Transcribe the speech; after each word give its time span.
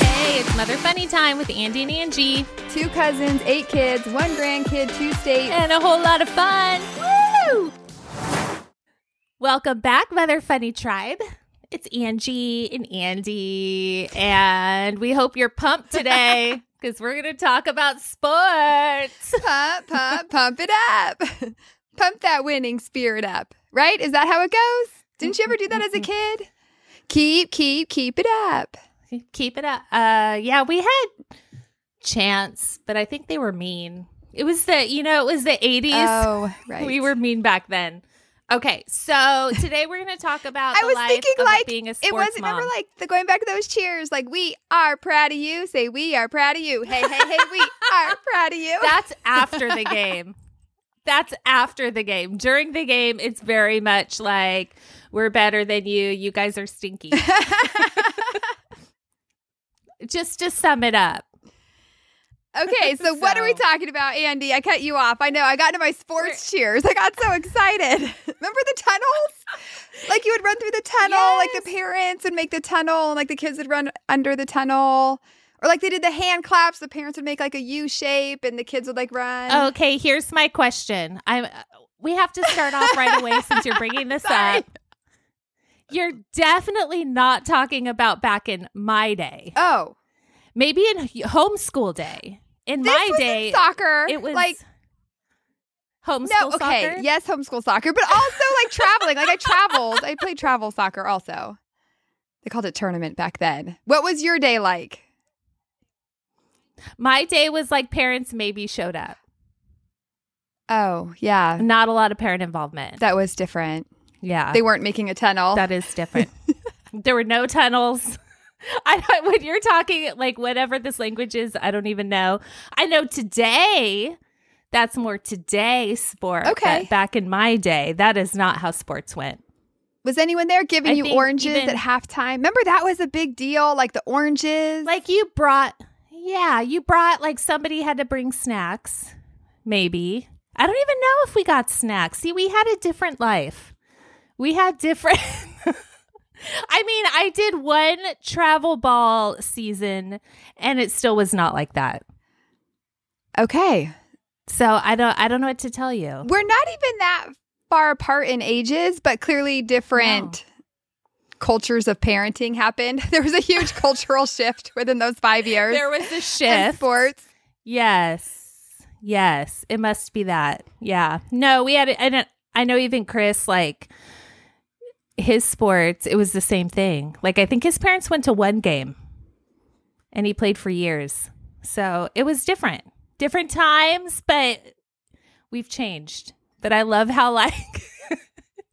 Hey, 0.00 0.38
it's 0.40 0.56
Mother 0.56 0.76
Funny 0.78 1.06
Time 1.06 1.36
with 1.38 1.50
Andie 1.50 1.82
and 1.82 1.90
Angie. 1.90 2.46
Two 2.70 2.88
cousins, 2.90 3.40
eight 3.44 3.68
kids, 3.68 4.06
one 4.06 4.30
grandkid, 4.30 4.96
two 4.96 5.12
states. 5.14 5.52
And 5.52 5.70
a 5.72 5.80
whole 5.80 6.00
lot 6.02 6.22
of 6.22 6.28
fun. 6.28 6.80
Woo! 6.98 7.72
Welcome 9.38 9.80
back, 9.80 10.10
Mother 10.12 10.40
Funny 10.40 10.72
Tribe. 10.72 11.18
It's 11.70 11.86
Angie 11.96 12.72
and 12.72 12.90
Andie, 12.92 14.08
and 14.14 14.98
we 14.98 15.12
hope 15.12 15.36
you're 15.36 15.48
pumped 15.48 15.90
today 15.90 16.62
because 16.80 17.00
we're 17.00 17.20
going 17.20 17.34
to 17.34 17.44
talk 17.44 17.66
about 17.66 18.00
sports. 18.00 19.34
pump, 19.42 19.86
pump, 19.88 20.30
pump 20.30 20.60
it 20.60 20.70
up. 20.90 21.18
pump 21.96 22.20
that 22.20 22.44
winning 22.44 22.78
spirit 22.78 23.24
up. 23.24 23.54
Right? 23.72 24.00
Is 24.00 24.12
that 24.12 24.26
how 24.26 24.42
it 24.42 24.50
goes? 24.52 25.02
Didn't 25.18 25.38
you 25.38 25.44
ever 25.44 25.56
do 25.56 25.68
that 25.68 25.82
as 25.82 25.94
a 25.94 26.00
kid? 26.00 26.48
Keep, 27.08 27.50
keep, 27.50 27.88
keep 27.88 28.18
it 28.18 28.26
up. 28.50 28.76
Keep 29.32 29.58
it 29.58 29.64
up. 29.64 29.82
Uh, 29.92 30.38
yeah, 30.40 30.62
we 30.62 30.78
had 30.78 31.04
chance, 32.02 32.78
but 32.86 32.96
I 32.96 33.04
think 33.04 33.26
they 33.26 33.38
were 33.38 33.52
mean. 33.52 34.06
It 34.32 34.44
was 34.44 34.64
the, 34.64 34.88
you 34.88 35.02
know, 35.02 35.28
it 35.28 35.32
was 35.34 35.44
the 35.44 35.58
80s. 35.58 35.92
Oh, 35.94 36.54
right. 36.68 36.86
We 36.86 37.00
were 37.00 37.14
mean 37.14 37.42
back 37.42 37.68
then. 37.68 38.02
Okay, 38.50 38.84
so 38.86 39.50
today 39.60 39.86
we're 39.86 40.04
going 40.04 40.14
to 40.14 40.20
talk 40.20 40.44
about. 40.44 40.76
I 40.82 40.84
was 40.84 40.94
life 40.94 41.08
thinking 41.08 41.32
of 41.38 41.44
like 41.46 41.66
being 41.66 41.88
a 41.88 41.92
it 41.92 42.12
was. 42.12 42.28
mom. 42.38 42.50
Remember, 42.50 42.68
like 42.74 42.86
the 42.98 43.06
going 43.06 43.24
back 43.24 43.40
to 43.40 43.46
those 43.46 43.66
cheers. 43.66 44.12
Like 44.12 44.28
we 44.28 44.56
are 44.70 44.96
proud 44.98 45.32
of 45.32 45.38
you. 45.38 45.66
Say 45.66 45.88
we 45.88 46.14
are 46.16 46.28
proud 46.28 46.56
of 46.56 46.62
you. 46.62 46.82
Hey, 46.82 47.00
hey, 47.00 47.08
hey, 47.08 47.38
we 47.50 47.60
are 47.60 48.16
proud 48.30 48.52
of 48.52 48.58
you. 48.58 48.78
That's 48.82 49.12
after 49.24 49.74
the 49.74 49.84
game. 49.90 50.34
That's 51.04 51.34
after 51.44 51.90
the 51.90 52.02
game. 52.02 52.36
During 52.36 52.72
the 52.72 52.84
game, 52.84 53.18
it's 53.20 53.40
very 53.40 53.80
much 53.80 54.20
like 54.20 54.76
we're 55.10 55.30
better 55.30 55.64
than 55.64 55.86
you. 55.86 56.10
You 56.10 56.30
guys 56.30 56.56
are 56.58 56.66
stinky. 56.66 57.10
Just 60.06 60.38
to 60.40 60.50
sum 60.50 60.84
it 60.84 60.94
up. 60.94 61.24
Okay, 62.60 62.96
so, 62.96 63.14
what 63.18 63.38
are 63.38 63.42
we 63.42 63.54
talking 63.54 63.88
about, 63.88 64.14
Andie? 64.14 64.52
I 64.52 64.60
cut 64.60 64.82
you 64.82 64.96
off. 64.96 65.18
I 65.20 65.30
know. 65.30 65.42
I 65.42 65.56
got 65.56 65.68
into 65.68 65.78
my 65.78 65.92
sports 65.92 66.50
cheers. 66.50 66.84
I 66.84 66.92
got 66.92 67.18
so 67.18 67.32
excited. 67.32 68.00
Remember 68.26 68.60
the 68.66 68.74
tunnels? 68.76 70.08
Like 70.08 70.24
you 70.24 70.32
would 70.32 70.44
run 70.44 70.56
through 70.58 70.72
the 70.72 70.82
tunnel, 70.84 71.36
like 71.36 71.50
the 71.54 71.70
parents 71.70 72.24
would 72.24 72.34
make 72.34 72.50
the 72.50 72.60
tunnel, 72.60 73.10
and 73.10 73.16
like 73.16 73.28
the 73.28 73.36
kids 73.36 73.58
would 73.58 73.70
run 73.70 73.90
under 74.08 74.36
the 74.36 74.46
tunnel. 74.46 75.22
Or 75.62 75.68
like 75.68 75.80
they 75.80 75.90
did 75.90 76.02
the 76.02 76.10
hand 76.10 76.44
claps, 76.44 76.80
the 76.80 76.88
parents 76.88 77.16
would 77.16 77.24
make 77.24 77.38
like 77.40 77.54
a 77.54 77.60
U 77.60 77.88
shape, 77.88 78.44
and 78.44 78.58
the 78.58 78.64
kids 78.64 78.88
would 78.88 78.96
like 78.96 79.12
run. 79.12 79.68
Okay, 79.68 79.96
here's 79.96 80.32
my 80.32 80.48
question. 80.48 81.20
I'm. 81.26 81.46
We 82.00 82.16
have 82.16 82.32
to 82.32 82.44
start 82.48 82.74
off 82.74 82.96
right 82.96 83.20
away 83.20 83.40
since 83.46 83.64
you're 83.64 83.78
bringing 83.78 84.08
this 84.08 84.22
Sorry. 84.24 84.58
up. 84.58 84.78
You're 85.90 86.12
definitely 86.34 87.04
not 87.04 87.46
talking 87.46 87.86
about 87.86 88.20
back 88.20 88.48
in 88.48 88.68
my 88.74 89.14
day. 89.14 89.52
Oh, 89.54 89.94
Maybe 90.54 90.82
in 90.82 91.08
homeschool 91.08 91.94
day. 91.94 92.40
In 92.66 92.82
this 92.82 93.10
my 93.10 93.16
day, 93.18 93.48
in 93.48 93.54
soccer. 93.54 94.06
it 94.08 94.22
was 94.22 94.34
like 94.34 94.56
homeschool 96.06 96.28
no, 96.40 96.48
okay, 96.54 96.82
soccer. 96.88 97.00
yes, 97.00 97.26
homeschool 97.26 97.62
soccer, 97.62 97.92
but 97.92 98.04
also 98.04 98.44
like 98.62 98.70
traveling. 98.70 99.16
Like 99.16 99.28
I 99.28 99.36
traveled. 99.36 100.00
I 100.04 100.14
played 100.20 100.38
travel 100.38 100.70
soccer 100.70 101.06
also. 101.06 101.56
They 102.44 102.50
called 102.50 102.66
it 102.66 102.74
tournament 102.74 103.16
back 103.16 103.38
then. 103.38 103.78
What 103.84 104.04
was 104.04 104.22
your 104.22 104.38
day 104.38 104.58
like? 104.58 105.00
My 106.98 107.24
day 107.24 107.48
was 107.48 107.70
like 107.70 107.90
parents 107.90 108.32
maybe 108.32 108.66
showed 108.66 108.96
up. 108.96 109.16
Oh, 110.68 111.12
yeah. 111.18 111.58
Not 111.60 111.88
a 111.88 111.92
lot 111.92 112.12
of 112.12 112.18
parent 112.18 112.42
involvement. 112.42 113.00
That 113.00 113.16
was 113.16 113.34
different. 113.34 113.86
yeah. 114.20 114.52
They 114.52 114.62
weren't 114.62 114.82
making 114.82 115.10
a 115.10 115.14
tunnel. 115.14 115.56
That 115.56 115.70
is 115.70 115.92
different. 115.94 116.30
there 116.92 117.14
were 117.14 117.24
no 117.24 117.46
tunnels. 117.46 118.18
I 118.86 119.20
when 119.24 119.42
you're 119.42 119.58
talking 119.60 120.10
like 120.16 120.38
whatever 120.38 120.78
this 120.78 120.98
language 121.00 121.34
is, 121.34 121.56
I 121.60 121.72
don't 121.72 121.88
even 121.88 122.08
know. 122.08 122.38
I 122.76 122.86
know 122.86 123.04
today 123.04 124.16
that's 124.70 124.96
more 124.96 125.18
today 125.18 125.96
sport. 125.96 126.46
Okay. 126.46 126.82
but 126.82 126.88
back 126.90 127.16
in 127.16 127.28
my 127.28 127.56
day, 127.56 127.92
that 127.94 128.16
is 128.16 128.34
not 128.36 128.58
how 128.58 128.70
sports 128.70 129.16
went. 129.16 129.42
was 130.04 130.16
anyone 130.16 130.46
there 130.46 130.62
giving 130.64 130.92
I 130.92 130.94
you 130.94 131.12
oranges 131.12 131.56
even- 131.56 131.70
at 131.70 131.76
halftime? 131.76 132.36
Remember 132.36 132.60
that 132.64 132.82
was 132.84 133.00
a 133.00 133.08
big 133.08 133.34
deal, 133.34 133.76
like 133.76 133.92
the 133.92 134.02
oranges. 134.06 134.84
Like 134.86 135.08
you 135.08 135.24
brought, 135.34 135.74
yeah, 136.24 136.60
you 136.60 136.80
brought 136.80 137.20
like 137.20 137.38
somebody 137.38 137.82
had 137.82 137.96
to 137.98 138.04
bring 138.04 138.32
snacks, 138.32 139.14
maybe. 139.64 140.28
I 140.56 140.66
don't 140.66 140.76
even 140.76 141.00
know 141.00 141.16
if 141.26 141.34
we 141.34 141.44
got 141.44 141.70
snacks. 141.70 142.18
See, 142.18 142.32
we 142.32 142.48
had 142.48 142.64
a 142.72 142.76
different 142.76 143.18
life. 143.20 143.74
We 144.38 144.52
had 144.54 144.78
different. 144.78 145.18
I 146.68 146.82
mean, 146.82 147.04
I 147.14 147.30
did 147.34 147.54
one 147.56 147.98
travel 148.22 148.76
ball 148.76 149.36
season 149.40 150.20
and 150.56 150.80
it 150.80 150.90
still 150.90 151.14
was 151.16 151.32
not 151.32 151.54
like 151.54 151.74
that. 151.74 152.02
okay, 153.38 153.90
So 154.48 154.80
I 154.82 154.94
don't 154.96 155.18
I 155.18 155.28
don't 155.28 155.40
know 155.40 155.46
what 155.46 155.58
to 155.60 155.70
tell 155.70 155.92
you. 155.92 156.08
we're 156.28 156.42
not 156.42 156.66
even 156.68 156.98
that 156.98 157.28
far 157.70 157.90
apart 157.90 158.28
in 158.28 158.42
ages, 158.42 159.00
but 159.00 159.20
clearly 159.20 159.62
different 159.62 160.44
cultures 161.42 161.88
of 161.88 162.00
parenting 162.00 162.54
happened. 162.54 163.02
There 163.10 163.22
was 163.22 163.34
a 163.34 163.40
huge 163.40 163.74
cultural 163.84 164.24
shift 164.24 164.72
within 164.74 164.98
those 164.98 165.18
five 165.18 165.46
years. 165.46 165.74
There 165.76 165.90
was 165.90 166.10
a 166.10 166.14
in 166.14 166.20
shift. 166.22 166.76
sports. 166.76 167.24
Yes. 167.64 168.48
Yes. 169.02 169.66
It 169.68 169.80
must 169.80 170.14
be 170.14 170.22
that. 170.22 170.64
Yeah. 170.80 171.18
No, 171.30 171.64
we 171.64 171.74
had. 171.74 171.90
And 171.90 172.26
I 172.54 172.64
know 172.64 172.78
even 172.78 173.04
Chris, 173.04 173.48
like 173.48 173.88
his 175.16 175.44
sports, 175.44 176.06
it 176.06 176.16
was 176.16 176.32
the 176.32 176.40
same 176.40 176.68
thing. 176.68 177.16
Like 177.22 177.38
I 177.38 177.44
think 177.44 177.64
his 177.64 177.76
parents 177.76 178.08
went 178.08 178.24
to 178.24 178.32
one 178.32 178.60
game 178.60 178.96
and 180.12 180.24
he 180.26 180.32
played 180.32 180.56
for 180.56 180.70
years. 180.70 181.28
So 181.62 182.08
it 182.14 182.22
was 182.22 182.44
different. 182.44 182.84
Different 183.18 183.50
times, 183.50 184.22
but 184.26 184.60
we've 185.50 185.68
changed. 185.68 186.32
But 186.60 186.72
I 186.72 186.82
love 186.82 187.10
how 187.10 187.32
like 187.42 187.54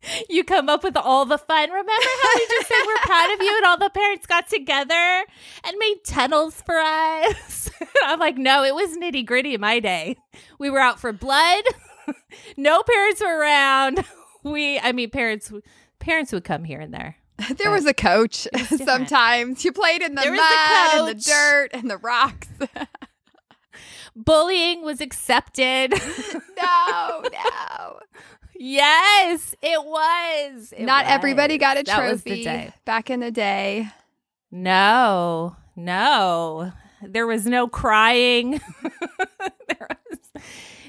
you 0.29 0.43
come 0.43 0.69
up 0.69 0.83
with 0.83 0.97
all 0.97 1.25
the 1.25 1.37
fun. 1.37 1.69
Remember 1.69 1.91
how 1.91 2.29
we 2.35 2.47
just 2.47 2.67
said 2.67 2.83
we're 2.85 2.97
proud 2.97 3.33
of 3.33 3.41
you 3.41 3.55
and 3.57 3.65
all 3.65 3.77
the 3.77 3.89
parents 3.89 4.25
got 4.25 4.49
together 4.49 5.25
and 5.63 5.77
made 5.77 5.97
tunnels 6.05 6.61
for 6.65 6.77
us? 6.77 7.69
I'm 8.03 8.19
like, 8.19 8.37
no, 8.37 8.63
it 8.63 8.75
was 8.75 8.97
nitty 8.97 9.25
gritty 9.25 9.53
in 9.53 9.61
my 9.61 9.79
day. 9.79 10.17
We 10.57 10.69
were 10.69 10.79
out 10.79 10.99
for 10.99 11.11
blood. 11.11 11.63
no 12.57 12.81
parents 12.83 13.21
were 13.21 13.39
around. 13.39 14.03
We, 14.43 14.79
I 14.79 14.91
mean, 14.91 15.09
parents, 15.09 15.51
parents 15.99 16.31
would 16.31 16.43
come 16.43 16.63
here 16.63 16.79
and 16.79 16.93
there. 16.93 17.17
There 17.57 17.71
was 17.71 17.85
a 17.85 17.93
coach 17.93 18.47
sometimes. 18.67 19.63
You 19.63 19.71
played 19.71 20.01
in 20.01 20.13
the 20.13 20.21
There 20.21 20.33
mud 20.33 20.93
and 20.93 21.07
the 21.07 21.23
dirt 21.23 21.69
and 21.73 21.89
the 21.89 21.97
rocks. 21.97 22.49
Bullying 24.15 24.83
was 24.83 24.99
accepted. 24.99 25.93
no, 26.57 27.23
no. 27.31 27.99
Yes, 28.59 29.55
it 29.61 29.83
was. 29.83 30.73
It 30.77 30.85
Not 30.85 31.05
everybody 31.07 31.57
got 31.57 31.77
a 31.77 31.79
was 31.79 32.21
trophy 32.23 32.71
back 32.85 33.09
in 33.09 33.21
the 33.21 33.31
day. 33.31 33.87
No, 34.51 35.55
no. 35.75 36.71
There 37.01 37.25
was 37.25 37.45
no 37.45 37.67
crying. 37.67 38.61
was, 40.09 40.43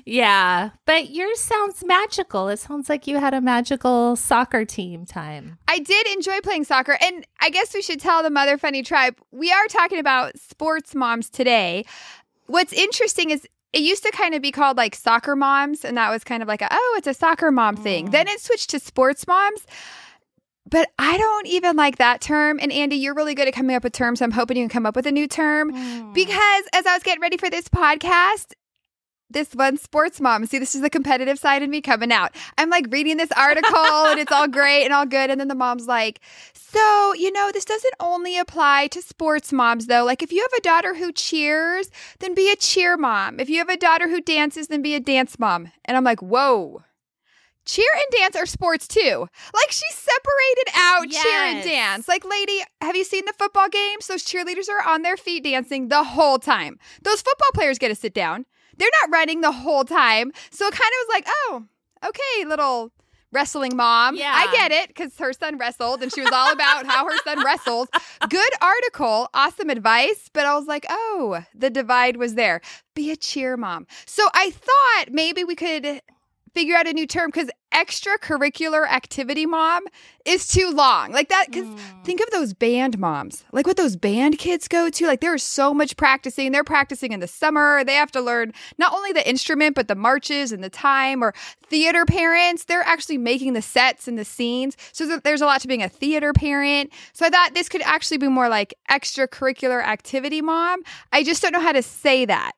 yeah, 0.04 0.70
but 0.86 1.10
yours 1.10 1.38
sounds 1.40 1.84
magical. 1.84 2.48
It 2.48 2.58
sounds 2.58 2.88
like 2.88 3.06
you 3.06 3.18
had 3.18 3.34
a 3.34 3.40
magical 3.40 4.16
soccer 4.16 4.64
team 4.64 5.06
time. 5.06 5.58
I 5.68 5.78
did 5.78 6.06
enjoy 6.08 6.40
playing 6.40 6.64
soccer. 6.64 6.98
And 7.00 7.26
I 7.40 7.50
guess 7.50 7.74
we 7.74 7.82
should 7.82 8.00
tell 8.00 8.22
the 8.22 8.30
Mother 8.30 8.58
Funny 8.58 8.82
tribe 8.82 9.18
we 9.30 9.52
are 9.52 9.66
talking 9.68 9.98
about 9.98 10.38
sports 10.38 10.94
moms 10.94 11.30
today. 11.30 11.84
What's 12.46 12.72
interesting 12.72 13.30
is 13.30 13.46
it 13.72 13.82
used 13.82 14.02
to 14.02 14.10
kind 14.10 14.34
of 14.34 14.42
be 14.42 14.50
called 14.50 14.76
like 14.76 14.94
soccer 14.94 15.36
moms, 15.36 15.84
and 15.84 15.96
that 15.96 16.10
was 16.10 16.24
kind 16.24 16.42
of 16.42 16.48
like 16.48 16.62
a, 16.62 16.68
oh, 16.70 16.94
it's 16.98 17.06
a 17.06 17.14
soccer 17.14 17.50
mom 17.50 17.76
thing. 17.76 18.08
Mm. 18.08 18.12
Then 18.12 18.28
it 18.28 18.40
switched 18.40 18.70
to 18.70 18.80
sports 18.80 19.26
moms. 19.26 19.66
But 20.68 20.88
I 20.98 21.16
don't 21.18 21.46
even 21.46 21.74
like 21.74 21.96
that 21.96 22.20
term. 22.20 22.60
And 22.60 22.70
Andie, 22.70 22.96
you're 22.96 23.14
really 23.14 23.34
good 23.34 23.48
at 23.48 23.54
coming 23.54 23.74
up 23.74 23.82
with 23.82 23.92
terms. 23.92 24.20
So 24.20 24.24
I'm 24.24 24.30
hoping 24.30 24.56
you 24.56 24.62
can 24.62 24.68
come 24.68 24.86
up 24.86 24.94
with 24.94 25.06
a 25.06 25.10
new 25.10 25.26
term. 25.26 25.72
Because 26.12 26.64
as 26.72 26.86
I 26.86 26.94
was 26.94 27.02
getting 27.02 27.20
ready 27.20 27.36
for 27.38 27.50
this 27.50 27.68
podcast, 27.68 28.52
this 29.30 29.54
one 29.54 29.76
sports 29.76 30.20
mom, 30.20 30.44
see, 30.46 30.58
this 30.58 30.74
is 30.74 30.80
the 30.80 30.90
competitive 30.90 31.38
side 31.38 31.62
of 31.62 31.70
me 31.70 31.80
coming 31.80 32.12
out. 32.12 32.34
I'm 32.58 32.70
like 32.70 32.86
reading 32.90 33.16
this 33.16 33.32
article 33.36 33.76
and 33.76 34.18
it's 34.18 34.32
all 34.32 34.48
great 34.60 34.84
and 34.84 34.92
all 34.92 35.06
good. 35.06 35.30
And 35.30 35.40
then 35.40 35.48
the 35.48 35.54
mom's 35.54 35.86
like, 35.86 36.20
so, 36.52 37.14
you 37.14 37.32
know, 37.32 37.50
this 37.52 37.64
doesn't 37.64 37.94
only 38.00 38.38
apply 38.38 38.88
to 38.88 39.02
sports 39.02 39.52
moms, 39.52 39.86
though. 39.86 40.04
Like, 40.04 40.22
if 40.22 40.32
you 40.32 40.42
have 40.42 40.58
a 40.58 40.62
daughter 40.62 40.94
who 40.94 41.12
cheers, 41.12 41.90
then 42.20 42.34
be 42.34 42.50
a 42.50 42.56
cheer 42.56 42.96
mom. 42.96 43.40
If 43.40 43.48
you 43.48 43.58
have 43.58 43.68
a 43.68 43.76
daughter 43.76 44.08
who 44.08 44.20
dances, 44.20 44.68
then 44.68 44.82
be 44.82 44.94
a 44.94 45.00
dance 45.00 45.38
mom. 45.38 45.72
And 45.84 45.96
I'm 45.96 46.04
like, 46.04 46.20
whoa. 46.20 46.82
Cheer 47.66 47.90
and 47.94 48.18
dance 48.18 48.36
are 48.36 48.46
sports 48.46 48.88
too. 48.88 49.28
Like 49.54 49.70
she 49.70 49.84
separated 49.90 50.72
out 50.76 51.10
cheer 51.10 51.40
and 51.40 51.62
dance. 51.62 52.08
Like, 52.08 52.24
lady, 52.24 52.62
have 52.80 52.96
you 52.96 53.04
seen 53.04 53.26
the 53.26 53.34
football 53.38 53.68
games? 53.68 54.06
Those 54.06 54.24
cheerleaders 54.24 54.68
are 54.68 54.88
on 54.88 55.02
their 55.02 55.16
feet 55.16 55.44
dancing 55.44 55.88
the 55.88 56.02
whole 56.02 56.38
time. 56.38 56.78
Those 57.02 57.20
football 57.20 57.50
players 57.52 57.78
get 57.78 57.88
to 57.88 57.94
sit 57.94 58.14
down. 58.14 58.46
They're 58.80 58.88
not 59.02 59.12
running 59.12 59.42
the 59.42 59.52
whole 59.52 59.84
time. 59.84 60.32
So 60.50 60.66
it 60.66 60.72
kind 60.72 60.80
of 60.80 61.06
was 61.06 61.08
like, 61.12 61.24
oh, 61.28 61.64
okay, 62.04 62.46
little 62.46 62.90
wrestling 63.30 63.76
mom. 63.76 64.16
Yeah. 64.16 64.32
I 64.34 64.50
get 64.52 64.72
it 64.72 64.88
because 64.88 65.16
her 65.18 65.32
son 65.32 65.58
wrestled 65.58 66.02
and 66.02 66.12
she 66.12 66.22
was 66.22 66.32
all 66.32 66.50
about 66.52 66.86
how 66.86 67.04
her 67.04 67.16
son 67.24 67.44
wrestled. 67.44 67.88
Good 68.28 68.52
article, 68.60 69.28
awesome 69.34 69.70
advice. 69.70 70.30
But 70.32 70.46
I 70.46 70.54
was 70.54 70.66
like, 70.66 70.86
oh, 70.88 71.44
the 71.54 71.70
divide 71.70 72.16
was 72.16 72.34
there. 72.34 72.60
Be 72.94 73.10
a 73.10 73.16
cheer 73.16 73.56
mom. 73.56 73.86
So 74.06 74.28
I 74.34 74.50
thought 74.50 75.12
maybe 75.12 75.44
we 75.44 75.54
could 75.54 76.00
figure 76.54 76.76
out 76.76 76.86
a 76.86 76.92
new 76.92 77.06
term 77.06 77.30
because 77.30 77.50
extracurricular 77.72 78.88
activity 78.88 79.46
mom 79.46 79.84
is 80.24 80.46
too 80.48 80.70
long. 80.70 81.12
Like 81.12 81.28
that, 81.28 81.46
because 81.46 81.68
Mm. 81.68 82.04
think 82.04 82.20
of 82.20 82.30
those 82.30 82.52
band 82.52 82.98
moms, 82.98 83.44
like 83.52 83.66
what 83.66 83.76
those 83.76 83.96
band 83.96 84.38
kids 84.38 84.66
go 84.68 84.90
to. 84.90 85.06
Like 85.06 85.20
there's 85.20 85.42
so 85.42 85.72
much 85.72 85.96
practicing. 85.96 86.52
They're 86.52 86.64
practicing 86.64 87.12
in 87.12 87.20
the 87.20 87.28
summer. 87.28 87.84
They 87.84 87.94
have 87.94 88.10
to 88.12 88.20
learn 88.20 88.52
not 88.78 88.92
only 88.92 89.12
the 89.12 89.28
instrument, 89.28 89.76
but 89.76 89.88
the 89.88 89.94
marches 89.94 90.52
and 90.52 90.62
the 90.64 90.70
time. 90.70 91.22
Or 91.22 91.32
theater 91.68 92.04
parents, 92.04 92.64
they're 92.64 92.82
actually 92.82 93.18
making 93.18 93.52
the 93.52 93.62
sets 93.62 94.08
and 94.08 94.18
the 94.18 94.24
scenes. 94.24 94.76
So 94.92 95.18
there's 95.18 95.40
a 95.40 95.46
lot 95.46 95.60
to 95.62 95.68
being 95.68 95.82
a 95.82 95.88
theater 95.88 96.32
parent. 96.32 96.92
So 97.12 97.24
I 97.26 97.30
thought 97.30 97.54
this 97.54 97.68
could 97.68 97.82
actually 97.82 98.18
be 98.18 98.28
more 98.28 98.48
like 98.48 98.74
extracurricular 98.90 99.82
activity 99.82 100.42
mom. 100.42 100.82
I 101.12 101.22
just 101.22 101.40
don't 101.42 101.52
know 101.52 101.60
how 101.60 101.72
to 101.72 101.82
say 101.82 102.24
that 102.24 102.52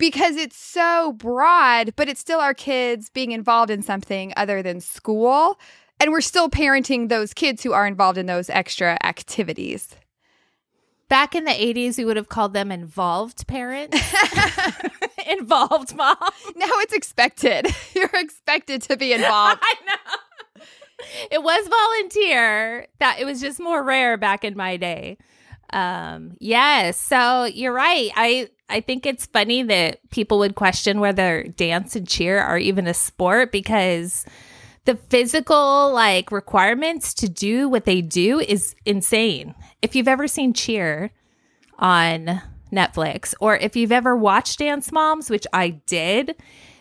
because 0.00 0.34
it's 0.36 0.56
so 0.56 1.12
broad, 1.12 1.94
but 1.94 2.08
it's 2.08 2.20
still 2.20 2.40
our 2.40 2.54
kids 2.54 3.10
being 3.10 3.32
involved 3.32 3.70
in 3.70 3.82
something 3.82 4.32
other 4.34 4.62
than 4.62 4.80
school. 4.80 5.60
And 6.00 6.10
we're 6.10 6.22
still 6.22 6.48
parenting 6.48 7.10
those 7.10 7.34
kids 7.34 7.62
who 7.62 7.74
are 7.74 7.86
involved 7.86 8.16
in 8.16 8.24
those 8.24 8.48
extra 8.48 8.96
activities. 9.04 9.94
Back 11.10 11.34
in 11.34 11.44
the 11.44 11.50
80s, 11.50 11.98
we 11.98 12.06
would 12.06 12.16
have 12.16 12.30
called 12.30 12.54
them 12.54 12.72
involved 12.72 13.46
parents. 13.46 13.98
involved 15.30 15.94
mom. 15.94 16.16
Now 16.56 16.70
it's 16.78 16.94
expected. 16.94 17.66
You're 17.94 18.10
expected 18.14 18.80
to 18.82 18.96
be 18.96 19.12
involved. 19.12 19.60
I 19.62 19.74
know. 19.86 20.64
It 21.30 21.42
was 21.42 21.68
volunteer. 21.68 22.86
That 23.00 23.20
it 23.20 23.26
was 23.26 23.40
just 23.40 23.60
more 23.60 23.82
rare 23.82 24.16
back 24.16 24.44
in 24.44 24.56
my 24.56 24.78
day. 24.78 25.18
Um, 25.72 26.36
yes. 26.40 26.98
So 26.98 27.44
you're 27.44 27.72
right. 27.72 28.10
I 28.16 28.48
I 28.70 28.80
think 28.80 29.04
it's 29.04 29.26
funny 29.26 29.62
that 29.64 29.98
people 30.10 30.38
would 30.38 30.54
question 30.54 31.00
whether 31.00 31.42
dance 31.42 31.96
and 31.96 32.08
cheer 32.08 32.38
are 32.38 32.58
even 32.58 32.86
a 32.86 32.94
sport 32.94 33.52
because 33.52 34.24
the 34.84 34.94
physical 34.94 35.92
like 35.92 36.32
requirements 36.32 37.12
to 37.14 37.28
do 37.28 37.68
what 37.68 37.84
they 37.84 38.00
do 38.00 38.38
is 38.38 38.74
insane. 38.86 39.54
If 39.82 39.94
you've 39.94 40.08
ever 40.08 40.28
seen 40.28 40.54
cheer 40.54 41.10
on 41.78 42.40
Netflix 42.72 43.34
or 43.40 43.56
if 43.56 43.76
you've 43.76 43.92
ever 43.92 44.16
watched 44.16 44.60
Dance 44.60 44.92
Moms, 44.92 45.28
which 45.28 45.46
I 45.52 45.70
did, 45.86 46.36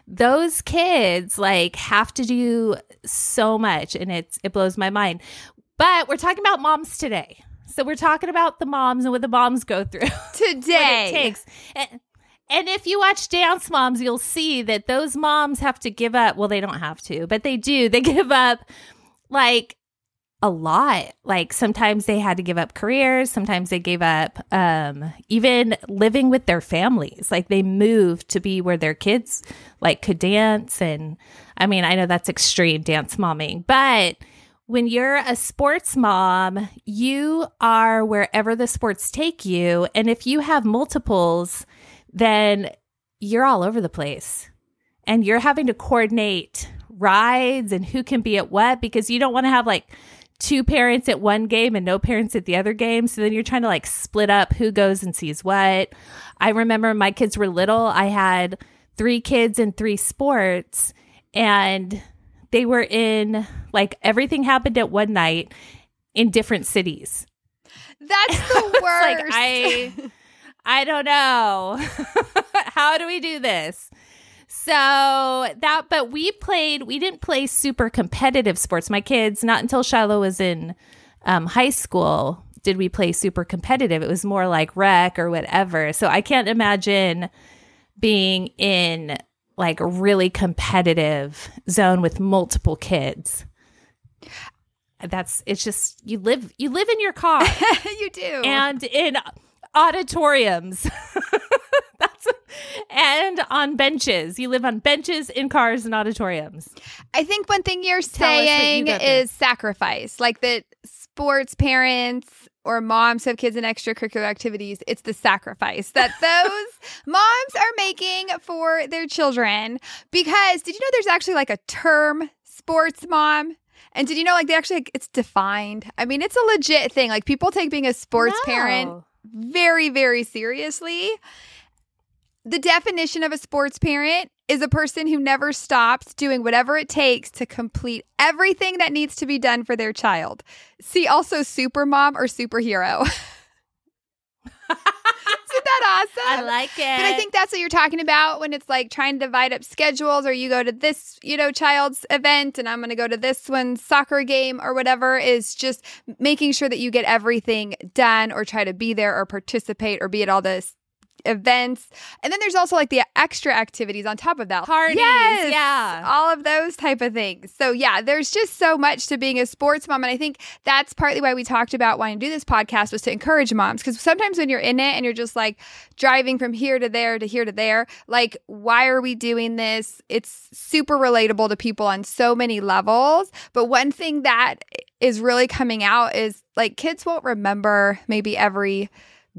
those 0.08 0.62
kids 0.62 1.38
like 1.38 1.76
have 1.76 2.14
to 2.16 2.24
do 2.24 2.76
so 3.06 3.58
much 3.58 3.96
and 3.96 4.12
it's 4.12 4.40
it 4.44 4.54
blows 4.54 4.78
my 4.78 4.90
mind. 4.90 5.22
But 5.78 6.08
we're 6.08 6.18
talking 6.18 6.44
about 6.44 6.62
moms 6.62 6.98
today. 6.98 7.44
So 7.70 7.84
we're 7.84 7.96
talking 7.96 8.30
about 8.30 8.60
the 8.60 8.66
moms 8.66 9.06
and 9.06 9.12
what 9.12 9.22
the 9.22 9.28
moms 9.28 9.64
go 9.64 9.84
through. 9.84 10.02
Today. 10.34 11.08
it 11.08 11.12
takes. 11.12 11.46
And, 11.76 12.00
and 12.50 12.68
if 12.68 12.88
you 12.88 13.00
watch 13.00 13.30
Dance 13.30 13.70
Moms, 13.70 14.02
you'll 14.02 14.18
see 14.18 14.64
that 14.64 14.88
those 14.88 15.16
moms 15.16 15.60
have 15.60 15.80
to 15.82 15.92
give 15.92 16.16
up. 16.16 16.36
Well, 16.36 16.48
they 16.48 16.60
don't 16.60 16.80
have 16.80 17.02
to, 17.04 17.28
but 17.28 17.44
they 17.44 17.58
do. 17.58 17.90
They 17.90 18.02
give 18.02 18.32
up 18.32 18.60
like 19.30 19.78
a 20.42 20.50
lot. 20.50 21.14
Like 21.24 21.54
sometimes 21.54 22.06
they 22.06 22.20
had 22.20 22.38
to 22.38 22.44
give 22.44 22.58
up 22.58 22.74
careers, 22.74 23.30
sometimes 23.30 23.70
they 23.70 23.80
gave 23.80 24.02
up 24.02 24.40
um 24.54 25.14
even 25.28 25.76
living 25.88 26.30
with 26.30 26.46
their 26.46 26.62
families. 26.62 27.30
Like 27.30 27.50
they 27.50 27.62
moved 27.62 28.30
to 28.30 28.40
be 28.40 28.62
where 28.62 28.78
their 28.78 28.94
kids 28.94 29.44
like 29.82 30.02
could 30.02 30.18
dance 30.18 30.82
and 30.82 31.18
I 31.58 31.68
mean, 31.68 31.84
I 31.84 31.96
know 31.96 32.06
that's 32.06 32.30
extreme 32.30 32.82
dance 32.82 33.18
momming, 33.18 33.66
but 33.68 34.16
when 34.70 34.86
you're 34.86 35.16
a 35.16 35.36
sports 35.36 35.98
mom, 35.98 36.70
you 36.86 37.48
are 37.60 38.06
wherever 38.06 38.56
the 38.56 38.68
sports 38.68 39.10
take 39.10 39.44
you. 39.44 39.88
And 39.96 40.08
if 40.08 40.28
you 40.28 40.42
have 40.42 40.64
multiples, 40.64 41.66
then 42.14 42.70
you're 43.20 43.46
all 43.46 43.64
over 43.64 43.82
the 43.82 43.90
place 43.90 44.52
and 45.06 45.26
you're 45.26 45.40
having 45.40 45.66
to 45.66 45.74
coordinate 45.74 46.72
rides 46.88 47.72
and 47.72 47.84
who 47.84 48.04
can 48.04 48.22
be 48.22 48.38
at 48.38 48.52
what 48.52 48.80
because 48.80 49.10
you 49.10 49.18
don't 49.18 49.34
want 49.34 49.48
to 49.48 49.50
have 49.50 49.66
like 49.66 49.88
two 50.38 50.64
parents 50.64 51.10
at 51.10 51.20
one 51.20 51.48
game 51.48 51.76
and 51.76 51.84
no 51.84 51.98
parents 51.98 52.36
at 52.36 52.46
the 52.46 52.56
other 52.56 52.74
game. 52.74 53.08
So 53.08 53.22
then 53.22 53.34
you're 53.34 53.42
trying 53.42 53.64
to 53.64 53.68
like 53.68 53.88
split 53.88 54.30
up 54.30 54.54
who 54.54 54.72
goes 54.72 55.02
and 55.02 55.16
sees 55.16 55.44
what. 55.44 55.94
I 56.38 56.50
remember 56.50 56.94
my 56.94 57.10
kids 57.10 57.40
were 57.40 57.48
little, 57.48 57.88
I 57.88 58.06
had 58.06 58.60
three 58.98 59.20
kids 59.20 59.58
in 59.58 59.72
three 59.72 59.98
sports 59.98 60.94
and 61.34 62.00
they 62.52 62.66
were 62.66 62.86
in 62.90 63.48
like 63.74 63.96
everything 64.02 64.44
happened 64.44 64.78
at 64.78 64.90
one 64.90 65.14
night 65.14 65.54
in 66.14 66.32
different 66.32 66.66
cities. 66.66 67.26
That's 68.00 68.48
the 68.54 68.80
worst. 68.82 69.08
like 69.08 69.26
I 69.32 69.94
I 70.66 70.84
don't 70.84 71.06
know. 71.06 71.78
How 72.66 72.98
do 72.98 73.08
we 73.08 73.20
do 73.20 73.40
this? 73.40 73.90
So 74.48 74.72
that 74.72 75.86
but 75.90 76.12
we 76.12 76.32
played 76.32 76.84
we 76.84 77.00
didn't 77.00 77.22
play 77.22 77.48
super 77.48 77.90
competitive 77.90 78.58
sports. 78.58 78.90
My 78.90 79.02
kids, 79.02 79.44
not 79.44 79.62
until 79.62 79.84
Shiloh 79.84 80.20
was 80.22 80.40
in 80.40 80.76
um, 81.24 81.46
high 81.46 81.70
school 81.70 82.44
did 82.64 82.78
we 82.78 82.90
play 82.90 83.12
super 83.12 83.46
competitive. 83.46 84.04
It 84.04 84.10
was 84.10 84.26
more 84.26 84.48
like 84.48 84.76
rec 84.76 85.18
or 85.18 85.30
whatever. 85.30 85.94
So 85.94 86.08
I 86.08 86.22
can't 86.22 86.48
imagine 86.50 87.30
being 87.98 88.48
in 88.58 89.18
like 89.60 89.80
really 89.82 90.30
competitive 90.30 91.50
zone 91.70 92.02
with 92.02 92.20
multiple 92.20 92.78
kids. 92.78 93.46
That's 95.06 95.44
it's 95.46 95.64
just 95.64 96.02
you 96.04 96.18
live 96.18 96.52
you 96.58 96.70
live 96.70 96.90
in 96.90 97.00
your 97.00 97.14
car 97.14 97.44
you 98.00 98.10
do. 98.12 98.42
and 98.46 98.82
in 98.84 99.18
auditoriums. 99.76 100.84
That's 102.00 102.28
and 102.90 103.42
on 103.50 103.76
benches. 103.76 104.40
You 104.40 104.50
live 104.50 104.64
on 104.64 104.80
benches 104.80 105.30
in 105.30 105.50
cars 105.50 105.86
and 105.86 105.94
auditoriums. 105.94 106.70
I 107.14 107.26
think 107.26 107.50
one 107.50 107.64
thing 107.64 107.84
you're 107.84 108.02
Tell 108.02 108.34
what 108.34 108.42
you 108.42 108.48
saying 108.48 108.88
is 108.88 109.30
sacrifice. 109.30 110.20
Like 110.20 110.40
that 110.42 110.64
sports 110.86 111.54
parents 111.54 112.49
or 112.66 112.82
moms 112.82 113.24
who 113.24 113.30
have 113.30 113.38
kids 113.38 113.56
in 113.56 113.64
extracurricular 113.64 114.24
activities, 114.26 114.80
it's 114.88 115.02
the 115.04 115.14
sacrifice 115.14 115.92
that 115.92 116.12
those 116.22 116.90
moms 117.08 117.56
are 117.56 117.74
making 117.78 118.28
for 118.42 118.88
their 118.88 119.08
children. 119.08 119.80
Because 120.12 120.62
did 120.62 120.76
you 120.76 120.80
know 120.82 120.88
there's 120.92 121.08
actually 121.08 121.36
like 121.36 121.50
a 121.50 121.58
term 121.68 122.30
sports 122.44 123.06
mom? 123.08 123.56
And 123.94 124.08
did 124.08 124.18
you 124.18 124.24
know 124.24 124.34
like 124.34 124.48
they 124.48 124.56
actually 124.56 124.86
it's 124.94 125.08
defined? 125.08 125.90
I 125.98 126.06
mean, 126.06 126.22
it's 126.22 126.36
a 126.36 126.46
legit 126.54 126.92
thing. 126.92 127.10
Like 127.10 127.26
people 127.26 127.50
take 127.52 127.72
being 127.72 127.88
a 127.88 127.94
sports 127.94 128.38
No. 128.46 128.54
parent 128.54 129.04
very, 129.24 129.90
very 129.90 130.24
seriously. 130.24 131.10
The 132.46 132.60
definition 132.60 133.24
of 133.24 133.32
a 133.32 133.38
sports 133.38 133.78
parent 133.80 134.32
is 134.50 134.64
a 134.64 134.68
person 134.68 135.08
who 135.08 135.20
never 135.20 135.54
stops 135.54 136.14
doing 136.16 136.44
whatever 136.44 136.76
it 136.76 136.90
takes 136.90 137.30
to 137.30 137.46
complete 137.46 138.04
everything 138.18 138.80
that 138.80 138.92
needs 138.92 139.16
to 139.18 139.28
be 139.28 139.38
done 139.38 139.64
for 139.64 139.76
their 139.76 139.94
child. 139.94 140.44
See 140.82 141.08
also 141.08 141.44
super 141.44 141.86
mom 141.86 142.18
or 142.18 142.26
superhero. 142.26 143.02
Isn't 144.70 145.66
that 145.66 146.08
awesome? 146.18 146.24
I 146.26 146.42
like 146.42 146.72
it. 146.78 146.98
But 146.98 147.06
I 147.06 147.14
think 147.16 147.32
that's 147.32 147.52
what 147.52 147.60
you're 147.60 147.70
talking 147.70 148.00
about 148.00 148.40
when 148.40 148.54
it's 148.54 148.70
like 148.70 148.90
trying 148.90 149.20
to 149.20 149.26
divide 149.26 149.54
up 149.54 149.64
schedules 149.64 150.26
or 150.26 150.32
you 150.32 150.50
go 150.50 150.64
to 150.64 150.72
this, 150.72 151.20
you 151.24 151.38
know, 151.38 151.52
child's 151.52 152.06
event 152.10 152.58
and 152.58 152.68
I'm 152.68 152.80
going 152.80 152.90
to 152.90 152.96
go 152.96 153.08
to 153.08 153.18
this 153.18 153.50
one's 153.50 153.84
soccer 153.84 154.24
game 154.24 154.60
or 154.62 154.74
whatever 154.74 155.18
is 155.18 155.54
just 155.54 155.84
making 156.18 156.54
sure 156.54 156.70
that 156.70 156.80
you 156.80 156.92
get 156.92 157.06
everything 157.06 157.76
done 157.94 158.32
or 158.32 158.46
try 158.46 158.64
to 158.64 158.74
be 158.74 158.94
there 158.94 159.16
or 159.16 159.26
participate 159.26 160.00
or 160.02 160.08
be 160.08 160.24
at 160.24 160.30
all 160.30 160.42
the 160.42 160.68
events. 161.26 161.90
And 162.24 162.32
then 162.32 162.40
there's 162.40 162.56
also 162.56 162.76
like 162.76 162.90
the 162.90 163.02
extra 163.16 163.54
activities 163.54 164.06
on 164.06 164.18
top 164.18 164.40
of 164.40 164.48
that. 164.50 164.66
Parties, 164.66 164.98
Yes, 164.98 165.52
yeah. 165.52 166.04
All 166.06 166.32
of 166.32 166.44
those 166.44 166.76
type 166.76 167.02
of 167.02 167.14
things. 167.14 167.54
So 167.58 167.72
yeah, 167.72 168.02
there's 168.02 168.32
just 168.32 168.58
so 168.58 168.78
much 168.78 169.08
to 169.08 169.18
being 169.18 169.40
a 169.40 169.46
sports 169.46 169.88
mom. 169.88 170.04
And 170.04 170.12
I 170.12 170.18
think 170.18 170.40
that's 170.64 170.94
partly 170.94 171.22
why 171.22 171.34
we 171.34 171.44
talked 171.44 171.74
about 171.74 172.00
wanting 172.00 172.20
to 172.20 172.26
do 172.26 172.30
this 172.30 172.44
podcast 172.44 172.92
was 172.92 173.02
to 173.04 173.12
encourage 173.12 173.54
moms. 173.54 173.82
Because 173.82 174.00
sometimes 174.00 174.38
when 174.38 174.50
you're 174.50 174.60
in 174.60 174.80
it 174.80 174.96
and 174.96 175.04
you're 175.04 175.14
just 175.14 175.36
like 175.36 175.60
driving 175.96 176.38
from 176.38 176.54
here 176.54 176.80
to 176.80 176.90
there 176.90 177.20
to 177.20 177.28
here 177.28 177.46
to 177.46 177.52
there, 177.52 177.88
like, 178.08 178.38
why 178.48 178.88
are 178.88 179.02
we 179.02 179.16
doing 179.16 179.56
this? 179.56 180.02
It's 180.10 180.50
super 180.54 180.98
relatable 180.98 181.50
to 181.50 181.58
people 181.58 181.88
on 181.88 182.04
so 182.04 182.36
many 182.36 182.62
levels. 182.62 183.32
But 183.54 183.66
one 183.66 183.92
thing 183.92 184.24
that 184.24 184.64
is 185.00 185.20
really 185.20 185.48
coming 185.48 185.84
out 185.84 186.16
is 186.16 186.44
like 186.56 186.78
kids 186.78 187.06
won't 187.06 187.24
remember 187.24 188.00
maybe 188.08 188.36
every 188.36 188.90